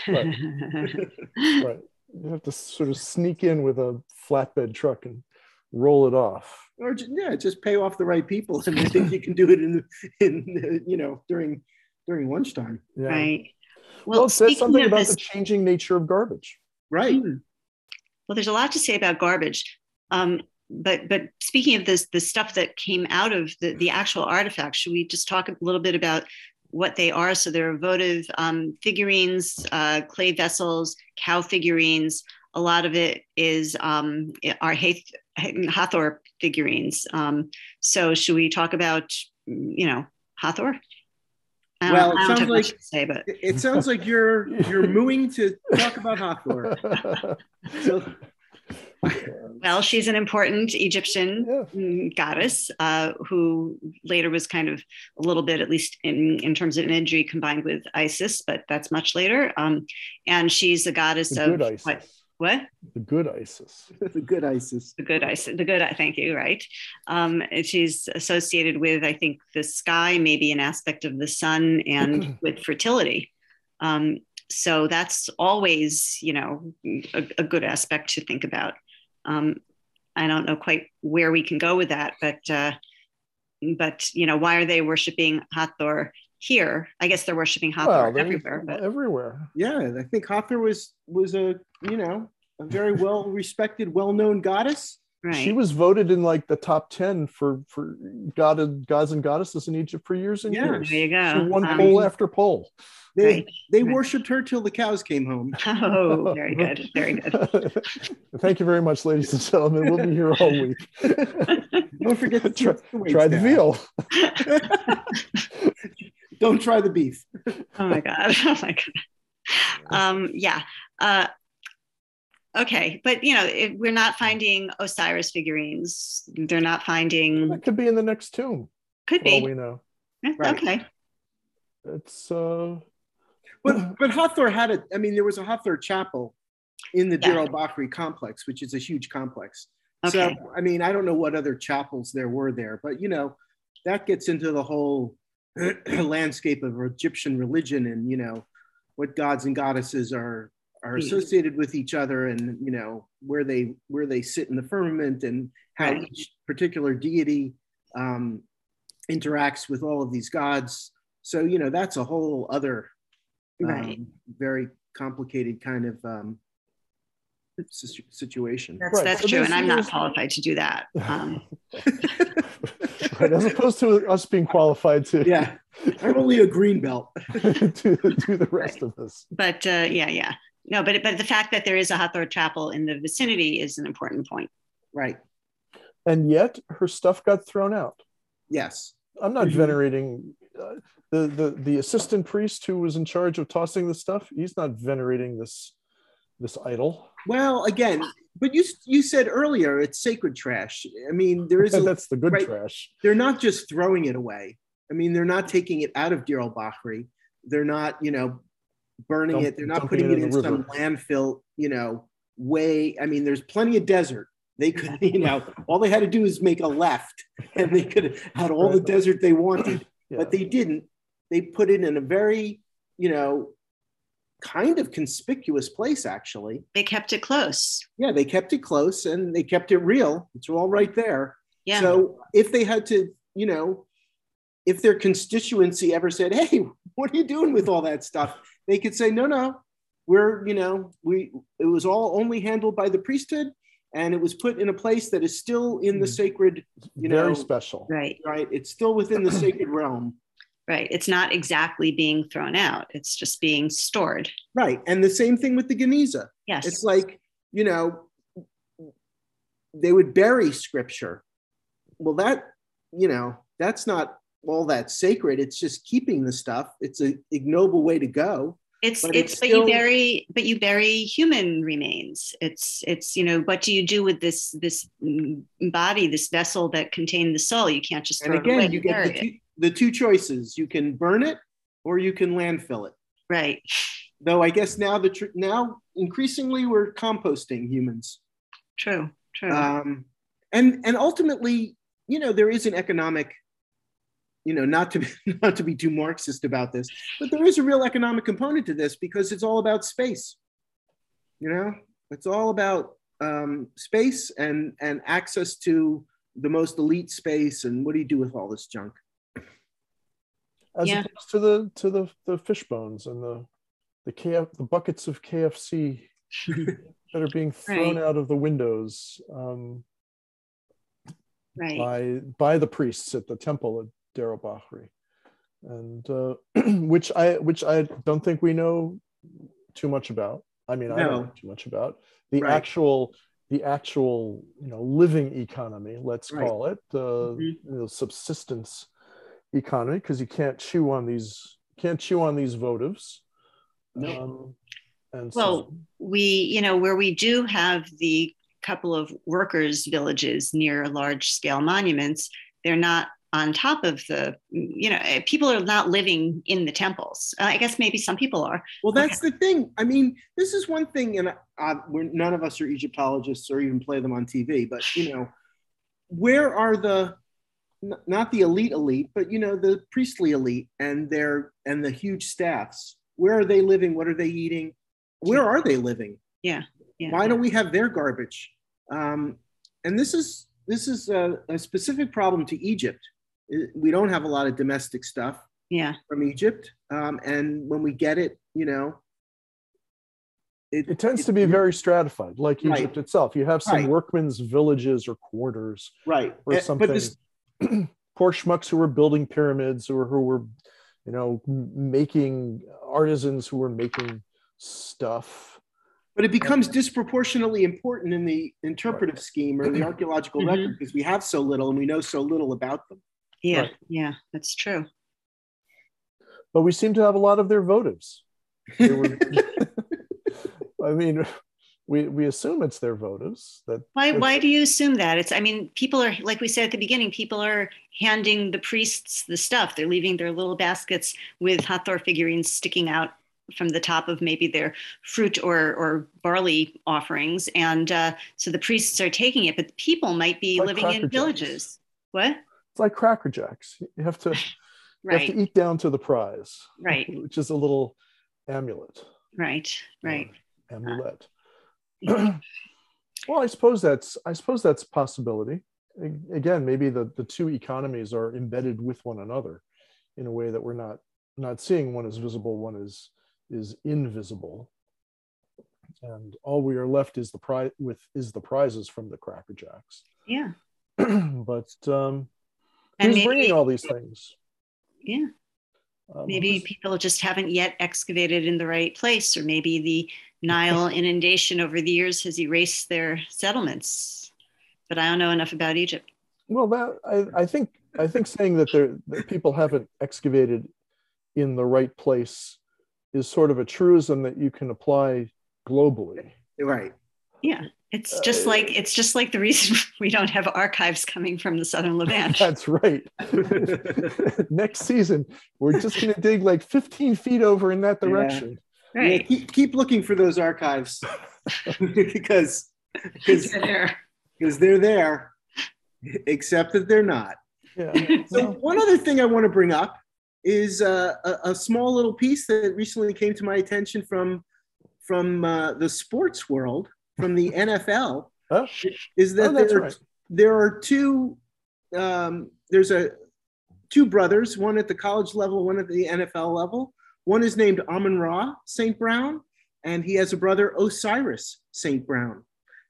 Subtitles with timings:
[0.07, 0.35] Right.
[1.65, 1.79] right.
[2.13, 5.23] You have to sort of sneak in with a flatbed truck and
[5.71, 6.69] roll it off.
[6.79, 9.61] Or yeah, just pay off the right people, and I think you can do it
[9.61, 9.83] in
[10.19, 11.61] in you know during
[12.07, 12.81] during lunchtime.
[12.95, 13.07] Yeah.
[13.07, 13.47] Right.
[14.05, 16.59] Well, well it says something about this, the changing nature of garbage.
[16.89, 17.19] Right.
[17.19, 17.35] Hmm.
[18.27, 19.79] Well, there's a lot to say about garbage.
[20.11, 24.23] Um, but but speaking of this, the stuff that came out of the, the actual
[24.23, 26.23] artifacts, should we just talk a little bit about
[26.71, 27.33] what they are?
[27.35, 33.77] So they're votive um, figurines, uh, clay vessels, cow figurines, a lot of it is
[33.79, 37.05] um, our Hathor figurines.
[37.13, 39.13] Um, so should we talk about,
[39.45, 40.79] you know, Hathor?
[41.79, 45.97] Well, it sounds like- say, but It, it sounds like you're you're mooing to talk
[45.97, 47.37] about Hathor.
[47.83, 48.01] So
[49.61, 51.63] well, she's an important Egyptian Yeah.
[51.73, 54.81] mm, goddess uh, who later was kind of
[55.19, 58.91] a little bit, at least in, in terms of imagery, combined with Isis, but that's
[58.91, 59.53] much later.
[59.57, 59.85] Um,
[60.25, 61.85] and she's a goddess the of good ISIS.
[61.85, 62.05] what?
[62.39, 62.61] What?
[62.93, 63.91] The good ISIS.
[63.99, 64.93] the good ISIS.
[64.95, 65.57] The good Isis.
[65.57, 65.81] The good.
[65.97, 66.35] Thank you.
[66.35, 66.63] Right.
[67.07, 72.37] Um, she's associated with, I think, the sky, maybe an aspect of the sun, and
[72.41, 73.31] with fertility.
[73.79, 74.19] Um,
[74.49, 78.75] so that's always, you know, a, a good aspect to think about.
[79.27, 79.57] Um,
[80.15, 82.71] I don't know quite where we can go with that, but uh,
[83.77, 86.87] but you know, why are they worshiping Hathor here?
[86.99, 88.63] I guess they're worshiping Hathor Well, everywhere.
[88.65, 89.49] But everywhere.
[89.55, 94.41] Yeah, I think Hathor was was a you know a very well respected, well known
[94.41, 94.99] goddess.
[95.27, 95.35] Right.
[95.35, 97.97] She was voted in like the top ten for for
[98.35, 100.89] god gods and goddesses in Egypt for years and Yeah, years.
[100.89, 101.33] there you go.
[101.33, 102.69] She won Um, poll after poll.
[103.15, 103.93] They Right, they right.
[103.93, 105.53] worshipped her till the cows came home.
[105.65, 106.89] Oh, very good.
[106.93, 107.83] Very good.
[108.39, 109.89] Thank you very much, ladies and gentlemen.
[109.89, 110.87] We'll be here all week.
[111.01, 113.77] Don't forget to try, the try the veal.
[116.39, 117.25] Don't try the beef.
[117.79, 120.61] oh my god oh my god um yeah
[120.99, 121.25] uh
[122.57, 127.77] okay but you know if we're not finding osiris figurines they're not finding That could
[127.77, 128.69] be in the next tomb.
[129.05, 129.81] could For all be we know.
[130.23, 130.55] Right.
[130.55, 130.85] okay
[131.85, 132.79] It's uh
[133.63, 134.83] But but Hathor had a.
[134.93, 136.35] I mean, there was a Hathor chapel
[136.93, 137.31] in the Yeah.
[137.33, 139.67] Deir al-Bahri complex, which is a huge complex.
[140.05, 143.09] okay So I mean, I don't know what other chapels there were there, but you
[143.09, 143.35] know,
[143.83, 145.15] that gets into the whole
[145.87, 148.45] landscape of Egyptian religion and you know
[148.95, 150.51] what gods and goddesses are
[150.83, 150.99] are Hmm.
[150.99, 155.23] associated with each other and you know where they where they sit in the firmament
[155.23, 156.07] and how Right.
[156.11, 157.53] each particular deity
[157.95, 158.43] um,
[159.11, 160.91] interacts with all of these gods.
[161.21, 162.89] So you know that's a whole other
[163.63, 163.99] um, Right.
[164.37, 166.39] very complicated kind of um,
[168.11, 168.77] situation.
[168.79, 171.41] that's Right, that's so true and i'm not qualified to do that um
[173.19, 175.57] right, as opposed to us being qualified to yeah,
[176.01, 177.09] I'm only a green belt.
[177.33, 179.25] to do the rest of this.
[179.31, 180.33] but uh yeah yeah
[180.67, 183.77] no but but the fact that there is a hathor chapel in the vicinity is
[183.77, 184.49] an important point
[184.93, 185.17] right.
[186.05, 188.01] And yet her stuff got thrown out.
[188.49, 188.93] Yes.
[189.21, 189.51] I'm not Mhm.
[189.63, 190.75] venerating uh,
[191.11, 194.29] the, the the assistant priest who was in charge of tossing the stuff.
[194.33, 195.73] He's not venerating this
[196.39, 197.09] this idol.
[197.27, 198.01] Well, again,
[198.39, 200.85] but you you said earlier it's sacred trash.
[201.09, 202.45] I mean, there is a, That's the good right.
[202.45, 202.89] trash.
[203.03, 204.57] they're not just throwing it away.
[204.89, 207.07] I mean, they're not taking it out of Deir al-Bahri.
[207.43, 208.39] They're not, you know,
[209.07, 209.57] burning Dump- it.
[209.57, 212.05] They're not putting it it in in, some landfill, you know,
[212.37, 212.95] way.
[213.01, 214.27] I mean, there's plenty of desert.
[214.59, 217.25] They could, you know, all they had to do is make a left
[217.55, 220.17] and they could have had all the desert they wanted, Yeah.
[220.19, 220.85] but they didn't.
[221.29, 222.61] They put it in a very,
[222.97, 223.49] you know,
[224.41, 226.63] kind of conspicuous place, actually.
[226.73, 230.29] they kept it close Yeah, they kept it close and they kept it real.
[230.35, 231.35] It's all right there.
[231.65, 233.85] yeah So if they had to, you know,
[234.65, 238.35] if their constituency ever said, "Hey, what are you doing with all that stuff?"
[238.67, 239.61] They could say, "No, no,
[240.05, 243.51] we're, you know, we it was all only handled by the priesthood,
[243.95, 246.15] and it was put in a place that is still in the Mm.
[246.15, 246.65] sacred,
[246.95, 247.87] you Very know, special.
[247.89, 248.47] right right?
[248.51, 250.17] It's still within the sacred realm,
[250.67, 254.81] right it's not exactly being thrown out it's just being stored right?
[254.87, 256.27] And the same thing with the Geniza.
[256.45, 257.21] yes It's like,
[257.53, 258.09] you know,
[259.73, 261.23] they would bury scripture.
[261.99, 262.51] Well, that,
[262.91, 265.39] you know, that's not all that sacred.
[265.39, 266.73] It's just keeping the stuff.
[266.81, 268.57] It's an ignoble way to go.
[268.83, 273.23] it's but it's it's but you bury but you bury human remains it's it's you
[273.23, 274.87] know what do you do with this this
[275.71, 278.79] body this vessel that contained the soul you can't just And throw it away you
[278.79, 280.57] get the two, the two choices.
[280.59, 281.39] You can burn it
[281.83, 282.93] or you can landfill it.
[283.29, 283.61] right
[284.21, 288.19] Though I guess now the tr- now increasingly we're composting humans.
[288.77, 290.05] true true um,
[290.53, 291.75] and and ultimately
[292.07, 293.33] you know there is an economic
[294.47, 295.07] you know not to be
[295.43, 296.89] not to be too marxist about this
[297.19, 300.37] but there is a real economic component to this because it's all about space
[301.41, 301.73] you know
[302.11, 302.83] it's all about
[303.19, 306.05] um, space and and access to
[306.43, 308.93] the most elite space and what do you do with all this junk
[310.81, 310.99] As Yeah.
[311.01, 313.45] opposed to the to the the fish bones and the
[314.05, 316.07] the KF, the buckets of KFC
[317.11, 318.05] that are being thrown Right.
[318.07, 319.83] out of the windows um,
[321.57, 324.89] right by by the priests at the temple at Dar Bahri,
[325.63, 326.35] and uh,
[326.85, 328.99] which I which I don't think we know
[329.73, 330.43] too much about.
[330.67, 331.99] I mean, I don't know too much about
[332.31, 332.53] the Right.
[332.53, 333.13] actual
[333.49, 335.97] the actual you know living economy.
[336.01, 336.47] Let's Right.
[336.47, 337.39] call it uh, Mhm.
[337.39, 338.87] you know, subsistence
[339.53, 343.19] economy because you can't chew on these can't chew on these votives.
[343.95, 344.11] No.
[344.11, 344.55] Um,
[345.13, 350.53] and Well, so, we, you know, where we do have the couple of workers' villages
[350.53, 352.29] near large scale monuments,
[352.63, 356.71] they're not on top of the, you know, eh, people are not living in the
[356.71, 357.33] temples.
[357.39, 358.63] Uh, I guess maybe some people are.
[358.83, 359.71] Well, that's the thing.
[359.77, 363.59] I mean, this is one thing, and uh, we're, none of us are Egyptologists or
[363.59, 364.69] even play them on TV.
[364.69, 365.27] But you know,
[366.07, 367.15] where are the
[367.83, 371.91] n- not the elite elite, but you know, the priestly elite and their and the
[371.91, 372.95] huge staffs?
[373.17, 373.93] Where are they living?
[373.93, 374.73] What are they eating?
[375.19, 376.17] Where are they living?
[376.43, 376.61] Yeah.
[376.99, 377.11] Yeah.
[377.11, 378.51] Why don't we have their garbage?
[378.91, 379.37] Um,
[379.83, 382.99] and this is this is a, a specific problem to Egypt.
[383.53, 385.37] I- We don't have a lot of domestic stuff
[385.69, 385.95] Yeah.
[386.07, 388.99] from Egypt, um, and when we get it, you know,
[390.71, 392.79] it tends to be very stratified, like Right.
[392.79, 393.35] Egypt itself.
[393.37, 393.89] You have some Right.
[393.89, 396.37] workmen's villages or quarters right.
[396.45, 396.87] or Eh, something.
[396.87, 397.17] But this,
[398.17, 400.43] poor schmucks who were building pyramids or who were,
[401.05, 404.23] you know, making artisans who were making
[404.57, 405.53] stuff.
[406.15, 410.47] but it becomes disproportionately important in the interpretive scheme or the archaeological Mhm.
[410.47, 412.99] record because we have so little and we know so little about them.
[413.41, 413.61] Yeah.
[413.61, 413.71] Right.
[413.87, 414.13] Yeah.
[414.33, 414.85] That's true.
[416.53, 418.19] But we seem to have a lot of their votives.
[418.79, 419.19] Were-
[420.83, 421.25] I mean,
[421.87, 425.17] we, we assume it's their votives that Why, why do you assume that?
[425.17, 427.69] It's, I mean, people are, like we said at the beginning, people are
[427.99, 429.75] handing the priests the stuff.
[429.75, 433.11] They're leaving their little baskets with Hathor figurines sticking out
[433.55, 437.47] from the top of maybe their fruit or, or barley offerings.
[437.55, 441.09] And uh, so the priests are taking it, but people might be Like living in
[441.09, 441.79] villages.
[442.11, 442.35] What?
[442.77, 443.81] It's like Cracker Jacks.
[443.95, 444.29] You have to,
[445.03, 447.95] you have to eat down to the prize, right, which is a little
[448.47, 449.03] amulet.
[449.35, 449.67] right,
[450.03, 450.29] right.
[450.69, 451.27] or Amulet.
[453.27, 455.61] well, I suppose that's I suppose that's a possibility.
[456.31, 459.63] Again, maybe the, the two economies are embedded with one another
[460.15, 460.99] in a way that we're not
[461.35, 461.95] not seeing.
[461.95, 463.09] One is visible, one is
[463.49, 464.69] is invisible.
[466.03, 469.53] And all we are left is the prize with is the prizes from the Cracker
[469.53, 470.03] Jacks.
[470.27, 470.51] Yeah.
[470.97, 472.27] but um,
[472.99, 474.35] And who's bringing all these things?
[475.01, 475.27] yeah,
[476.13, 480.09] Um, maybe who's- people just haven't yet excavated in the right place, or maybe the
[480.41, 484.31] Nile inundation over the years has erased their settlements.
[484.89, 486.09] But I don't know enough about Egypt.
[486.47, 487.69] Well, that I, I think
[487.99, 490.67] I think saying that there that people haven't excavated
[491.35, 492.57] in the right place
[493.13, 495.31] is sort of a truism that you can apply
[495.67, 496.31] globally.
[496.59, 496.93] Right.
[497.41, 497.61] Yeah,
[497.91, 501.57] it's just Uh, like it's just like the reason we don't have archives coming from
[501.57, 502.37] the southern Levant.
[502.37, 503.05] That's right.
[504.49, 505.25] Next season,
[505.59, 508.51] we're just going to dig like 15 feet over in that direction.
[508.51, 509.27] Yeah, Right.
[509.27, 511.03] keep, keep looking for those archives
[511.77, 512.69] because
[513.13, 513.95] because There.
[514.39, 515.33] because they're there,
[516.25, 517.35] except that they're not.
[517.75, 517.93] Yeah.
[518.27, 519.97] So one other thing I want to bring up
[520.43, 524.43] is uh, a, a small little piece that recently came to my attention from
[525.03, 528.67] from uh, the sports world, from the NFL, oh,
[529.15, 529.99] is that oh, there, right.
[530.29, 531.37] there are two.
[531.95, 533.11] Um, there's a
[533.89, 536.93] two brothers, one at the college level, one at the NFL level.
[537.25, 538.97] One is named Amon Ra St.
[538.97, 539.41] Brown,
[539.83, 542.05] and he has a brother Osiris St.
[542.05, 542.43] Brown.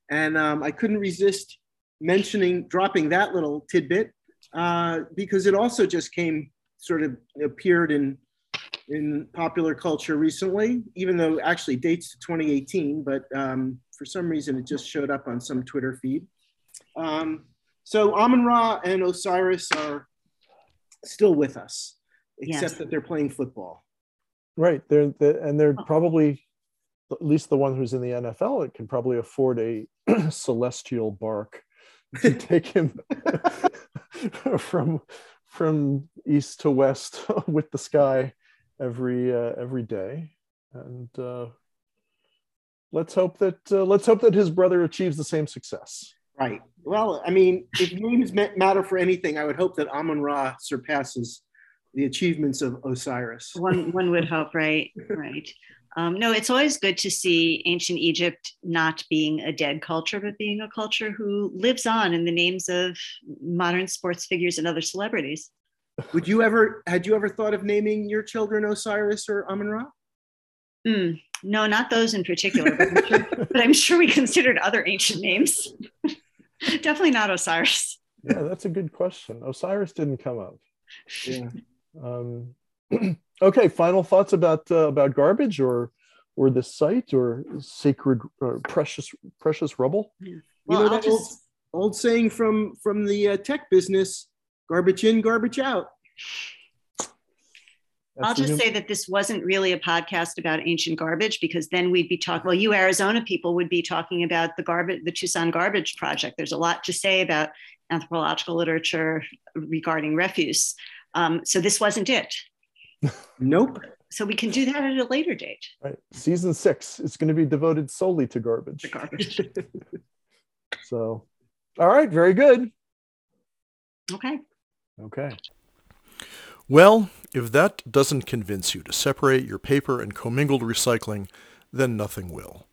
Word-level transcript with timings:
And 0.10 0.38
um, 0.38 0.64
I 0.64 0.72
couldn't 0.72 1.00
resist 1.00 1.58
mentioning 2.00 2.68
dropping 2.68 3.10
that 3.10 3.34
little 3.34 3.66
tidbit 3.70 4.12
uh, 4.54 5.02
because 5.16 5.46
it 5.46 5.56
also 5.56 5.86
just 5.86 6.14
came 6.14 6.52
sort 6.78 7.04
of 7.04 7.18
appeared 7.44 7.92
in 7.92 8.18
in 8.90 9.28
popular 9.34 9.76
culture 9.76 10.16
recently, 10.16 10.84
even 10.96 11.18
though 11.18 11.38
it 11.38 11.42
actually 11.44 11.76
dates 11.76 12.12
to 12.12 12.20
2018, 12.20 13.04
but 13.04 13.24
um, 13.36 13.80
for 13.98 14.06
some 14.06 14.30
reason 14.30 14.58
it 14.58 14.66
just 14.66 14.88
showed 14.88 15.10
up 15.12 15.28
on 15.28 15.42
some 15.42 15.64
Twitter 15.64 15.98
feed. 16.02 16.26
Um, 16.96 17.46
so 17.84 18.16
Amon 18.16 18.46
Ra 18.46 18.80
and 18.84 19.04
Osiris 19.04 19.70
are 19.74 20.08
still 21.06 21.36
with 21.36 21.58
us, 21.58 21.96
except 22.40 22.62
Yes. 22.62 22.74
that 22.76 22.90
they're 22.90 23.02
playing 23.02 23.30
football. 23.30 23.84
Right. 24.56 24.82
They're, 24.90 25.14
they 25.20 25.38
and 25.40 25.60
they're 25.60 25.76
Oh. 25.78 25.84
probably, 25.86 26.44
at 27.12 27.24
least 27.24 27.50
the 27.50 27.58
one 27.58 27.76
who's 27.76 27.94
in 27.94 28.02
the 28.02 28.12
NFL, 28.12 28.66
it 28.66 28.74
can 28.74 28.88
probably 28.88 29.18
afford 29.18 29.60
a 29.60 29.88
celestial 30.30 31.12
bark 31.12 31.64
to 32.22 32.34
take 32.50 32.68
him 32.68 33.00
from 34.58 35.02
from 35.46 36.10
east 36.26 36.62
to 36.62 36.72
west 36.72 37.22
with 37.48 37.72
the 37.72 37.78
sky 37.78 38.34
every 38.80 39.34
uh, 39.34 39.54
every 39.58 39.84
day. 39.84 40.32
And 40.74 41.10
uh, 41.18 41.48
let's 42.92 43.14
hope 43.14 43.38
that 43.40 43.72
uh, 43.72 43.84
let's 43.84 44.06
hope 44.06 44.22
that 44.22 44.34
his 44.34 44.50
brother 44.50 44.84
achieves 44.84 45.18
the 45.18 45.24
same 45.24 45.48
success. 45.48 46.14
Right. 46.40 46.62
Well, 46.84 47.24
I 47.26 47.32
mean, 47.32 47.68
if 47.80 47.92
names 47.94 48.32
matter 48.32 48.84
for 48.84 48.98
anything, 48.98 49.38
I 49.38 49.44
would 49.44 49.56
hope 49.56 49.76
that 49.78 49.88
Amon 49.90 50.22
Ra 50.22 50.56
surpasses 50.60 51.42
the 51.94 52.06
achievements 52.06 52.62
of 52.62 52.78
Osiris. 52.86 53.54
One 53.56 53.92
one 53.92 54.12
would 54.12 54.26
hope, 54.26 54.54
right? 54.54 54.92
Right. 55.10 55.50
Um, 55.96 56.20
no, 56.20 56.32
it's 56.32 56.52
always 56.52 56.78
good 56.78 56.96
to 57.00 57.10
see 57.10 57.64
ancient 57.66 57.98
Egypt 57.98 58.54
not 58.62 59.04
being 59.10 59.40
a 59.40 59.52
dead 59.52 59.82
culture, 59.82 60.20
but 60.20 60.38
being 60.38 60.62
a 60.62 60.70
culture 60.70 61.12
who 61.12 61.52
lives 61.56 61.88
on 61.88 62.14
in 62.14 62.24
the 62.24 62.32
names 62.32 62.70
of 62.70 62.96
modern 63.42 63.88
sports 63.88 64.28
figures 64.28 64.60
and 64.60 64.68
other 64.68 64.82
celebrities. 64.82 65.50
Would 66.14 66.28
you 66.28 66.42
ever, 66.44 66.84
had 66.86 67.06
you 67.06 67.16
ever 67.16 67.30
thought 67.30 67.54
of 67.54 67.64
naming 67.64 68.08
your 68.10 68.24
children 68.24 68.66
Osiris 68.66 69.30
or 69.30 69.50
Amon 69.50 69.68
Ra? 69.68 69.84
Hmm. 70.88 71.12
No, 71.44 71.68
not 71.68 71.90
those 71.90 72.14
in 72.14 72.24
particular, 72.24 72.76
but 72.76 72.88
I'm, 72.88 73.06
sure, 73.06 73.28
but 73.52 73.62
I'm 73.62 73.74
sure 73.74 73.98
we 73.98 74.08
considered 74.08 74.58
other 74.58 74.86
ancient 74.86 75.22
names. 75.22 75.68
Definitely 76.60 77.12
not 77.12 77.30
Osiris. 77.30 78.00
Yeah, 78.24 78.44
that's 78.44 78.66
a 78.66 78.70
good 78.70 78.92
question. 78.92 79.42
Osiris 79.46 79.94
didn't 79.94 80.18
come 80.18 80.40
up. 80.40 80.56
Yeah. 81.26 81.50
Um, 82.04 82.56
okay, 83.42 83.68
final 83.68 84.04
thoughts 84.04 84.34
about 84.34 84.70
uh, 84.72 84.88
about 84.88 85.14
garbage 85.14 85.60
or 85.60 85.92
or 86.36 86.50
this 86.50 86.74
site 86.74 87.14
or 87.14 87.44
sacred 87.60 88.22
or 88.42 88.60
precious 88.62 89.12
precious 89.40 89.78
rubble. 89.78 90.14
You 90.20 90.42
Well, 90.66 90.80
know 90.80 90.86
I'll 90.86 91.02
that 91.02 91.08
old, 91.08 91.22
old 91.74 91.96
saying 91.96 92.32
from 92.32 92.76
from 92.82 93.06
the 93.06 93.30
uh, 93.30 93.38
tech 93.38 93.70
business: 93.70 94.28
garbage 94.68 95.04
in, 95.04 95.22
garbage 95.22 95.60
out. 95.60 95.90
I'll 98.24 98.34
just 98.34 98.58
say 98.58 98.72
that 98.72 98.88
this 98.88 99.08
wasn't 99.08 99.44
really 99.44 99.74
a 99.74 99.80
podcast 99.80 100.40
about 100.40 100.66
ancient 100.66 100.98
garbage 100.98 101.40
because 101.40 101.68
then 101.68 101.92
we'd 101.92 102.10
be 102.10 102.18
talking. 102.18 102.48
Well, 102.48 102.56
you 102.56 102.74
Arizona 102.74 103.22
people 103.24 103.54
would 103.56 103.70
be 103.70 103.82
talking 103.82 104.24
about 104.24 104.58
the 104.58 104.64
garbage, 104.64 105.04
the 105.04 105.12
Tucson 105.12 105.52
Garbage 105.52 105.98
Project. 105.98 106.36
There's 106.36 106.52
a 106.52 106.58
lot 106.58 106.84
to 106.86 106.94
say 106.94 107.22
about 107.22 107.50
anthropological 107.92 108.56
literature 108.56 109.24
regarding 109.56 110.16
refuse. 110.16 110.76
Um, 111.14 111.42
so 111.46 111.62
this 111.62 111.80
wasn't 111.80 112.10
it. 112.10 112.34
nope. 113.40 113.80
So 114.10 114.26
we 114.26 114.36
can 114.36 114.50
do 114.50 114.66
that 114.66 114.84
at 114.84 114.98
a 114.98 115.04
later 115.04 115.36
date. 115.36 115.66
Right. 115.82 115.98
Season 116.12 116.54
six 116.54 117.00
is 117.00 117.18
going 117.18 117.28
to 117.28 117.34
be 117.34 117.46
devoted 117.46 117.92
solely 117.92 118.28
to 118.28 118.40
garbage. 118.40 118.84
To 118.84 118.88
garbage. 118.88 119.42
so, 120.84 121.26
all 121.78 121.88
right. 121.88 122.10
Very 122.10 122.34
good. 122.34 122.72
Okay. 124.12 124.40
Okay. 125.04 125.38
Well, 126.70 127.10
if 127.34 127.52
that 127.52 127.90
doesn't 127.90 128.26
convince 128.26 128.76
you 128.76 128.82
to 128.84 128.94
separate 128.94 129.46
your 129.46 129.60
paper 129.60 130.02
and 130.02 130.14
commingled 130.14 130.62
recycling, 130.62 131.30
then 131.72 131.96
nothing 131.96 132.30
will. 132.30 132.66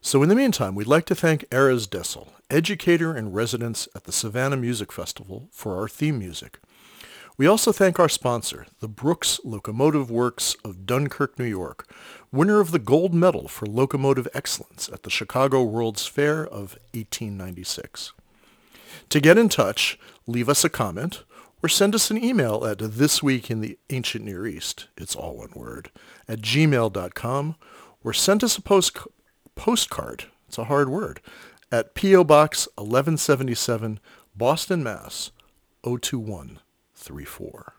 So 0.00 0.22
in 0.22 0.28
the 0.28 0.34
meantime, 0.34 0.74
we'd 0.74 0.86
like 0.86 1.06
to 1.06 1.14
thank 1.14 1.48
Erez 1.50 1.88
Dessel, 1.88 2.28
educator 2.50 3.16
in 3.16 3.32
residence 3.32 3.88
at 3.94 4.04
the 4.04 4.12
Savannah 4.12 4.56
Music 4.56 4.92
Festival, 4.92 5.48
for 5.50 5.76
our 5.76 5.88
theme 5.88 6.18
music. 6.18 6.60
We 7.38 7.46
also 7.46 7.72
thank 7.72 7.98
our 7.98 8.08
sponsor, 8.08 8.66
the 8.80 8.88
Brooks 8.88 9.40
Locomotive 9.44 10.10
Works 10.10 10.56
of 10.64 10.86
Dunkirk, 10.86 11.38
New 11.38 11.44
York, 11.44 11.92
winner 12.32 12.60
of 12.60 12.70
the 12.70 12.78
gold 12.78 13.12
medal 13.12 13.48
for 13.48 13.66
locomotive 13.66 14.28
excellence 14.32 14.88
at 14.88 15.02
the 15.02 15.10
Chicago 15.10 15.62
World's 15.62 16.06
Fair 16.06 16.44
of 16.44 16.78
1896. 16.94 18.12
To 19.10 19.20
get 19.20 19.36
in 19.36 19.48
touch, 19.48 19.98
leave 20.26 20.48
us 20.48 20.64
a 20.64 20.70
comment 20.70 21.24
or 21.62 21.68
send 21.68 21.94
us 21.94 22.10
an 22.10 22.22
email 22.22 22.64
at 22.64 22.78
This 22.78 23.22
Week 23.22 23.50
in 23.50 23.60
the 23.60 23.78
ancient 23.90 24.24
near 24.24 24.46
east. 24.46 24.88
It's 24.96 25.16
all 25.16 25.36
one 25.38 25.52
word. 25.54 25.90
At 26.28 26.40
gmail.com 26.40 27.56
or 28.04 28.12
send 28.12 28.44
us 28.44 28.56
a 28.56 28.62
post 28.62 28.98
postcard. 29.54 30.26
It's 30.48 30.58
a 30.58 30.64
hard 30.64 30.88
word. 30.88 31.20
At 31.72 31.94
po 31.94 32.22
box 32.24 32.68
1177 32.76 34.00
boston 34.36 34.82
mass. 34.82 35.30
02134 35.84 37.75